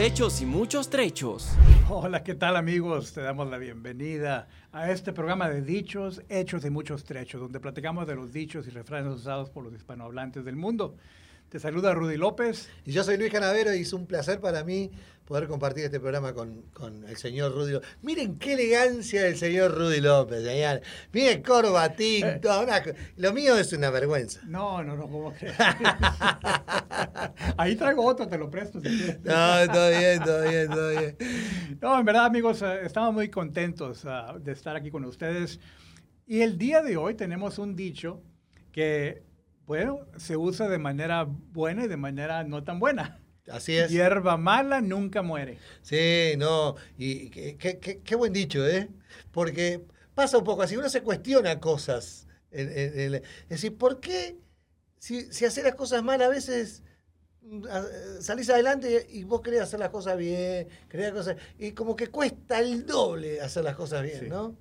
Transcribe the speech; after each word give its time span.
Hechos 0.00 0.40
y 0.40 0.46
muchos 0.46 0.88
trechos. 0.88 1.52
Hola, 1.90 2.24
¿qué 2.24 2.34
tal 2.34 2.56
amigos? 2.56 3.12
Te 3.12 3.20
damos 3.20 3.50
la 3.50 3.58
bienvenida 3.58 4.48
a 4.72 4.90
este 4.90 5.12
programa 5.12 5.50
de 5.50 5.60
dichos, 5.60 6.22
hechos 6.30 6.64
y 6.64 6.70
muchos 6.70 7.04
trechos, 7.04 7.38
donde 7.38 7.60
platicamos 7.60 8.06
de 8.06 8.14
los 8.14 8.32
dichos 8.32 8.66
y 8.66 8.70
refranes 8.70 9.12
usados 9.12 9.50
por 9.50 9.62
los 9.62 9.74
hispanohablantes 9.74 10.42
del 10.42 10.56
mundo. 10.56 10.96
Te 11.50 11.58
saluda 11.58 11.92
Rudy 11.94 12.16
López. 12.16 12.68
Y 12.84 12.92
yo 12.92 13.02
soy 13.04 13.16
Luis 13.18 13.32
Canavero 13.32 13.74
y 13.74 13.80
es 13.82 13.92
un 13.92 14.06
placer 14.06 14.40
para 14.40 14.62
mí 14.62 14.90
poder 15.24 15.48
compartir 15.48 15.84
este 15.84 15.98
programa 16.00 16.32
con, 16.32 16.62
con 16.72 17.04
el 17.08 17.16
señor 17.16 17.52
Rudy 17.52 17.72
López. 17.72 17.88
Miren 18.02 18.38
qué 18.38 18.52
elegancia 18.54 19.24
del 19.24 19.36
señor 19.36 19.76
Rudy 19.76 20.00
López, 20.00 20.44
señor. 20.44 20.80
Miren, 21.12 21.42
corbatín, 21.42 22.24
Eh. 22.24 22.38
toda 22.40 22.60
una 22.62 22.82
co- 22.82 22.90
Lo 23.16 23.32
mío 23.32 23.56
es 23.56 23.72
una 23.72 23.90
vergüenza. 23.90 24.40
No, 24.46 24.82
no, 24.84 24.94
no, 24.96 25.08
¿cómo 25.08 25.32
crees? 25.32 25.54
Ahí 27.56 27.74
traigo 27.76 28.04
otro, 28.04 28.28
te 28.28 28.38
lo 28.38 28.48
presto. 28.50 28.80
si 28.80 28.88
quieres. 28.88 29.20
No, 29.24 29.72
todo 29.72 29.88
bien, 29.90 30.22
todo 30.24 30.42
bien, 30.48 30.68
todo 30.70 30.90
bien. 30.90 31.16
No, 31.80 31.98
en 31.98 32.04
verdad, 32.06 32.26
amigos, 32.26 32.62
eh, 32.62 32.80
estamos 32.84 33.12
muy 33.14 33.28
contentos 33.28 34.04
ah, 34.04 34.36
de 34.40 34.52
estar 34.52 34.76
aquí 34.76 34.90
con 34.90 35.04
ustedes. 35.04 35.58
Y 36.26 36.42
el 36.42 36.58
día 36.58 36.80
de 36.82 36.96
hoy 36.96 37.14
tenemos 37.14 37.58
un 37.58 37.74
dicho 37.74 38.22
que, 38.72 39.22
bueno, 39.70 40.00
se 40.16 40.36
usa 40.36 40.68
de 40.68 40.78
manera 40.78 41.24
buena 41.28 41.84
y 41.84 41.86
de 41.86 41.96
manera 41.96 42.42
no 42.42 42.64
tan 42.64 42.80
buena. 42.80 43.20
Así 43.48 43.76
es. 43.76 43.88
Hierba 43.88 44.36
mala 44.36 44.80
nunca 44.80 45.22
muere. 45.22 45.58
Sí, 45.80 46.32
no, 46.38 46.74
y 46.98 47.30
qué, 47.30 48.14
buen 48.16 48.32
dicho, 48.32 48.66
¿eh? 48.66 48.88
Porque 49.30 49.86
pasa 50.12 50.38
un 50.38 50.42
poco 50.44 50.62
así, 50.62 50.76
uno 50.76 50.88
se 50.88 51.02
cuestiona 51.02 51.60
cosas. 51.60 52.26
en- 52.50 52.68
en- 52.76 52.98
en- 52.98 53.14
es 53.14 53.22
decir, 53.48 53.78
¿por 53.78 54.00
qué 54.00 54.36
si, 54.98 55.32
si 55.32 55.44
haces 55.44 55.62
las 55.62 55.76
cosas 55.76 56.02
mal 56.02 56.20
a 56.20 56.28
veces 56.28 56.82
mm, 57.42 57.62
salís 58.20 58.50
adelante 58.50 59.06
y 59.08 59.22
vos 59.22 59.40
querés 59.40 59.60
hacer 59.60 59.78
las 59.78 59.90
cosas 59.90 60.16
bien, 60.18 60.66
querés 60.88 61.12
cosas, 61.12 61.36
y 61.60 61.70
como 61.70 61.94
que 61.94 62.08
cuesta 62.08 62.58
el 62.58 62.86
doble 62.86 63.40
hacer 63.40 63.62
las 63.62 63.76
cosas 63.76 64.02
bien, 64.02 64.18
Sí. 64.18 64.26
¿no? 64.28 64.56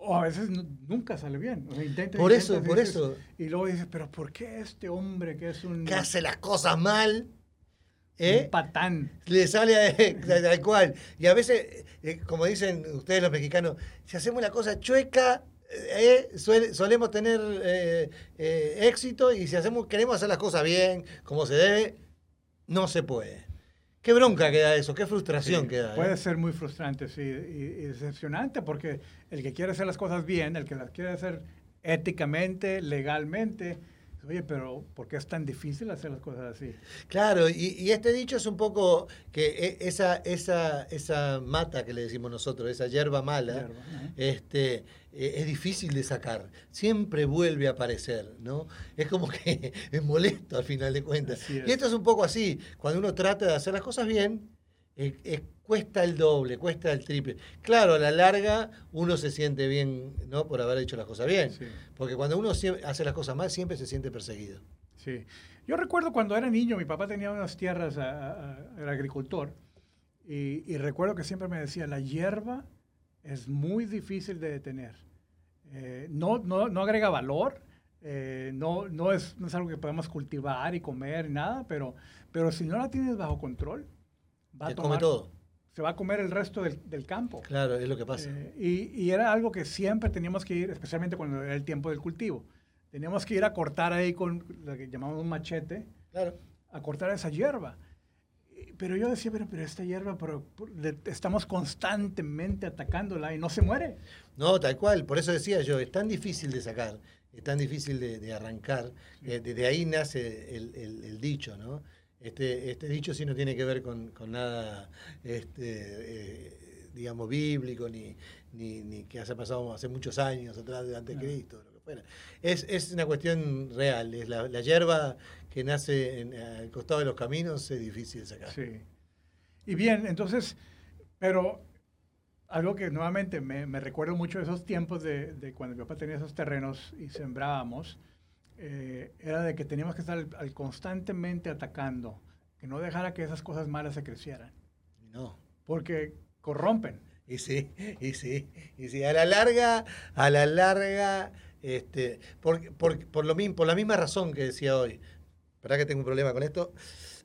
O 0.00 0.14
a 0.16 0.22
veces 0.22 0.48
nu- 0.48 0.66
nunca 0.86 1.18
sale 1.18 1.38
bien. 1.38 1.66
O 1.68 1.74
sea, 1.74 1.84
intentas, 1.84 2.20
Por 2.20 2.32
eso, 2.32 2.62
por 2.62 2.78
dices- 2.78 2.90
eso. 2.90 3.16
Y 3.36 3.48
luego 3.48 3.66
dices, 3.66 3.86
pero 3.90 4.10
¿por 4.10 4.32
qué 4.32 4.60
este 4.60 4.88
hombre 4.88 5.36
que 5.36 5.50
es 5.50 5.64
un, 5.64 5.84
Que 5.84 5.94
hace 5.94 6.22
las 6.22 6.36
cosas 6.36 6.78
mal, 6.78 7.22
un 7.26 7.34
¿eh? 8.18 8.48
patán? 8.50 9.20
Le 9.26 9.46
sale 9.48 9.76
a, 9.76 9.96
tal 10.42 10.60
cual. 10.62 10.94
Y 11.18 11.26
a 11.26 11.34
veces, 11.34 11.84
eh, 12.02 12.20
como 12.26 12.46
dicen 12.46 12.84
ustedes 12.94 13.22
los 13.22 13.32
mexicanos, 13.32 13.76
si 14.04 14.16
hacemos 14.16 14.40
la 14.40 14.50
cosa 14.50 14.78
chueca, 14.78 15.42
eh, 15.70 16.30
suele- 16.36 16.74
solemos 16.74 17.10
tener 17.10 17.40
eh, 17.62 18.10
eh, 18.38 18.78
éxito 18.88 19.32
y 19.32 19.48
si 19.48 19.56
hacemos, 19.56 19.86
queremos 19.88 20.14
hacer 20.16 20.28
las 20.28 20.38
cosas 20.38 20.62
bien, 20.62 21.04
como 21.24 21.44
se 21.44 21.54
debe, 21.54 21.96
no 22.68 22.86
se 22.86 23.02
puede. 23.02 23.47
Qué 24.08 24.14
bronca 24.14 24.50
queda 24.50 24.74
eso, 24.74 24.94
qué 24.94 25.06
frustración 25.06 25.64
Sí, 25.64 25.68
queda. 25.68 25.92
¿eh? 25.92 25.96
Puede 25.96 26.16
ser 26.16 26.38
muy 26.38 26.52
frustrante, 26.52 27.08
sí, 27.10 27.20
y, 27.20 27.24
y 27.26 27.86
decepcionante, 27.88 28.62
porque 28.62 29.00
el 29.30 29.42
que 29.42 29.52
quiere 29.52 29.72
hacer 29.72 29.86
las 29.86 29.98
cosas 29.98 30.24
bien, 30.24 30.56
el 30.56 30.64
que 30.64 30.76
las 30.76 30.90
quiere 30.92 31.10
hacer 31.10 31.42
éticamente, 31.82 32.80
legalmente, 32.80 33.76
oye, 34.26 34.42
pero 34.42 34.84
¿por 34.94 35.08
qué 35.08 35.16
es 35.16 35.26
tan 35.26 35.44
difícil 35.46 35.90
hacer 35.90 36.10
las 36.10 36.20
cosas 36.20 36.56
así? 36.56 36.74
Claro, 37.08 37.48
y, 37.48 37.74
y 37.78 37.90
este 37.92 38.12
dicho 38.12 38.36
es 38.36 38.46
un 38.46 38.56
poco 38.56 39.08
que 39.32 39.46
e- 39.48 39.88
esa, 39.88 40.16
esa, 40.16 40.82
esa 40.84 41.40
mata 41.44 41.84
que 41.84 41.92
le 41.92 42.02
decimos 42.02 42.30
nosotros, 42.30 42.70
esa 42.70 42.86
hierba 42.88 43.22
mala, 43.22 43.54
Hierba, 43.54 43.74
ajá. 43.80 44.12
este, 44.16 44.74
eh, 45.12 45.34
es 45.36 45.46
difícil 45.46 45.92
de 45.94 46.02
sacar. 46.02 46.50
Siempre 46.70 47.24
vuelve 47.24 47.66
a 47.68 47.70
aparecer, 47.70 48.34
¿no? 48.40 48.66
Es 48.96 49.08
como 49.08 49.28
que 49.28 49.72
es 49.92 50.02
molesto 50.02 50.58
al 50.58 50.64
final 50.64 50.92
de 50.92 51.02
cuentas. 51.02 51.48
Es. 51.50 51.66
Y 51.68 51.70
esto 51.72 51.86
es 51.86 51.92
un 51.92 52.02
poco 52.02 52.24
así. 52.24 52.58
Cuando 52.76 52.98
uno 53.00 53.14
trata 53.14 53.46
de 53.46 53.54
hacer 53.54 53.72
las 53.72 53.82
cosas 53.82 54.06
bien, 54.06 54.50
eh, 54.98 55.16
eh, 55.24 55.42
cuesta 55.62 56.04
el 56.04 56.16
doble, 56.18 56.58
cuesta 56.58 56.92
el 56.92 57.02
triple. 57.04 57.36
Claro, 57.62 57.94
a 57.94 57.98
la 57.98 58.10
larga 58.10 58.70
uno 58.92 59.16
se 59.16 59.30
siente 59.30 59.66
bien, 59.68 60.14
¿no? 60.28 60.46
Por 60.46 60.60
haber 60.60 60.76
hecho 60.78 60.96
las 60.96 61.06
cosas 61.06 61.26
bien. 61.26 61.50
Sí. 61.52 61.64
Porque 61.96 62.16
cuando 62.16 62.36
uno 62.38 62.50
hace 62.50 63.04
las 63.04 63.12
cosas 63.14 63.34
mal, 63.36 63.50
siempre 63.50 63.76
se 63.76 63.86
siente 63.86 64.10
perseguido. 64.10 64.60
Sí. 64.96 65.24
Yo 65.66 65.76
recuerdo 65.76 66.12
cuando 66.12 66.36
era 66.36 66.50
niño, 66.50 66.76
mi 66.76 66.84
papá 66.84 67.06
tenía 67.06 67.30
unas 67.30 67.56
tierras, 67.56 67.96
a- 67.98 68.32
a- 68.32 68.58
era 68.78 68.92
agricultor, 68.92 69.54
y, 70.26 70.64
y 70.70 70.76
recuerdo 70.78 71.14
que 71.14 71.24
siempre 71.24 71.48
me 71.48 71.58
decía, 71.60 71.86
la 71.86 72.00
hierba 72.00 72.64
es 73.22 73.48
muy 73.48 73.84
difícil 73.86 74.40
de 74.40 74.50
detener. 74.50 74.96
Eh, 75.72 76.06
no, 76.10 76.38
no, 76.38 76.68
no 76.68 76.82
agrega 76.82 77.10
valor, 77.10 77.60
eh, 78.00 78.52
no, 78.54 78.88
no, 78.88 79.12
es, 79.12 79.36
no 79.38 79.46
es 79.48 79.54
algo 79.54 79.68
que 79.68 79.76
podemos 79.76 80.08
cultivar 80.08 80.74
y 80.74 80.80
comer, 80.80 81.28
nada, 81.30 81.66
pero, 81.68 81.94
pero 82.32 82.50
si 82.52 82.64
no 82.64 82.78
la 82.78 82.90
tienes 82.90 83.16
bajo 83.18 83.38
control, 83.38 83.86
va 84.60 84.68
a 84.68 84.74
tomar, 84.74 84.90
come 84.90 84.98
todo. 84.98 85.30
se 85.74 85.82
va 85.82 85.90
a 85.90 85.96
comer 85.96 86.20
el 86.20 86.30
resto 86.30 86.62
del, 86.62 86.80
del 86.88 87.06
campo. 87.06 87.40
Claro, 87.42 87.76
es 87.78 87.88
lo 87.88 87.96
que 87.96 88.04
pasa. 88.06 88.28
Eh, 88.30 88.54
y, 88.58 89.02
y 89.02 89.10
era 89.10 89.32
algo 89.32 89.52
que 89.52 89.64
siempre 89.64 90.10
teníamos 90.10 90.44
que 90.44 90.54
ir, 90.54 90.70
especialmente 90.70 91.16
cuando 91.16 91.42
era 91.42 91.54
el 91.54 91.64
tiempo 91.64 91.90
del 91.90 92.00
cultivo. 92.00 92.44
Teníamos 92.90 93.24
que 93.26 93.34
ir 93.34 93.44
a 93.44 93.52
cortar 93.52 93.92
ahí 93.92 94.14
con 94.14 94.44
lo 94.64 94.76
que 94.76 94.88
llamamos 94.88 95.20
un 95.20 95.28
machete, 95.28 95.86
Claro. 96.10 96.38
a 96.70 96.80
cortar 96.82 97.10
esa 97.10 97.28
hierba. 97.28 97.76
Y- 98.50 98.72
Pero 98.72 98.96
yo 98.96 99.08
decía, 99.08 99.30
pero, 99.30 99.46
pero 99.48 99.62
esta 99.62 99.84
hierba, 99.84 100.16
pero, 100.18 100.46
le- 100.74 100.98
estamos 101.06 101.46
constantemente 101.46 102.66
atacándola 102.66 103.34
y 103.34 103.38
no 103.38 103.48
se 103.48 103.62
muere. 103.62 103.98
No, 104.36 104.58
tal 104.58 104.76
cual. 104.76 105.04
Por 105.04 105.18
eso 105.18 105.32
decía 105.32 105.60
yo, 105.62 105.78
es 105.78 105.90
tan 105.92 106.08
difícil 106.08 106.50
de 106.50 106.60
sacar, 106.60 106.98
es 107.32 107.44
tan 107.44 107.58
difícil 107.58 108.00
de, 108.00 108.18
de 108.18 108.32
arrancar. 108.32 108.92
eh, 109.22 109.40
desde 109.40 109.66
ahí 109.66 109.84
nace 109.84 110.56
el, 110.56 110.74
el- 110.74 111.04
el 111.04 111.20
dicho, 111.20 111.56
¿no? 111.56 111.82
Este, 112.20 112.70
este 112.70 112.88
dicho 112.88 113.14
sí 113.14 113.24
no 113.24 113.34
tiene 113.34 113.54
que 113.56 113.64
ver 113.64 113.80
con, 113.82 114.08
con 114.10 114.32
nada, 114.32 114.90
este, 115.22 116.48
eh, 116.48 116.90
digamos, 116.92 117.28
bíblico, 117.28 117.88
ni, 117.88 118.16
ni, 118.52 118.82
ni 118.82 119.04
que 119.04 119.20
haya 119.20 119.36
pasado 119.36 119.72
hace 119.72 119.88
muchos 119.88 120.18
años 120.18 120.58
atrás 120.58 120.86
de 120.86 120.96
antes 120.96 121.16
de 121.18 121.22
No. 121.22 121.28
Cristo, 121.28 121.62
lo 121.64 121.72
que 121.72 121.80
fuera. 121.80 122.02
Es, 122.42 122.64
es 122.68 122.92
una 122.92 123.06
cuestión 123.06 123.70
real. 123.74 124.14
Es 124.14 124.28
la, 124.28 124.48
la 124.48 124.60
hierba 124.60 125.16
que 125.50 125.62
nace 125.64 126.20
en- 126.20 126.34
al 126.34 126.70
costado 126.70 127.00
de 127.00 127.06
los 127.06 127.14
caminos 127.14 127.70
es 127.70 127.80
difícil 127.80 128.22
de 128.22 128.26
sacar. 128.26 128.50
Sí. 128.52 128.82
Y 129.66 129.74
bien, 129.74 130.06
entonces, 130.06 130.56
pero 131.18 131.62
algo 132.48 132.74
que 132.76 132.90
nuevamente 132.90 133.40
me, 133.40 133.66
me 133.66 133.80
recuerdo 133.80 134.16
mucho 134.16 134.38
de 134.38 134.44
esos 134.44 134.64
tiempos 134.64 135.02
de, 135.02 135.34
de 135.34 135.54
cuando 135.54 135.76
mi 135.76 135.82
papá 135.82 135.96
tenía 135.98 136.16
esos 136.16 136.34
terrenos 136.34 136.94
y 136.98 137.08
sembrábamos, 137.10 137.98
eh, 138.58 139.12
era 139.20 139.42
de 139.42 139.54
que 139.54 139.64
teníamos 139.64 139.94
que 139.94 140.00
estar 140.00 140.18
al- 140.18 140.28
al 140.38 140.52
constantemente 140.52 141.50
atacando, 141.50 142.20
que 142.58 142.66
no 142.66 142.78
dejara 142.80 143.14
que 143.14 143.22
esas 143.22 143.42
cosas 143.42 143.68
malas 143.68 143.94
se 143.94 144.02
crecieran, 144.02 144.52
No. 145.12 145.38
porque 145.64 146.14
corrompen. 146.40 147.00
Y 147.26 147.38
sí, 147.38 147.72
y 148.00 148.14
sí, 148.14 148.48
y 148.78 148.88
sí, 148.88 149.04
a 149.04 149.12
la 149.12 149.24
larga, 149.26 149.84
a 150.14 150.30
la 150.30 150.46
larga, 150.46 151.32
este, 151.62 152.20
por, 152.40 152.72
por, 152.76 153.04
por 153.06 153.26
lo 153.26 153.34
mismo, 153.34 153.54
por 153.56 153.66
la 153.66 153.74
misma 153.74 153.96
razón 153.96 154.32
que 154.32 154.44
decía 154.44 154.76
hoy, 154.78 155.00
¿verdad 155.62 155.76
que 155.78 155.86
tengo 155.86 156.00
un 156.00 156.04
problema 156.06 156.32
con 156.32 156.42
esto? 156.42 156.72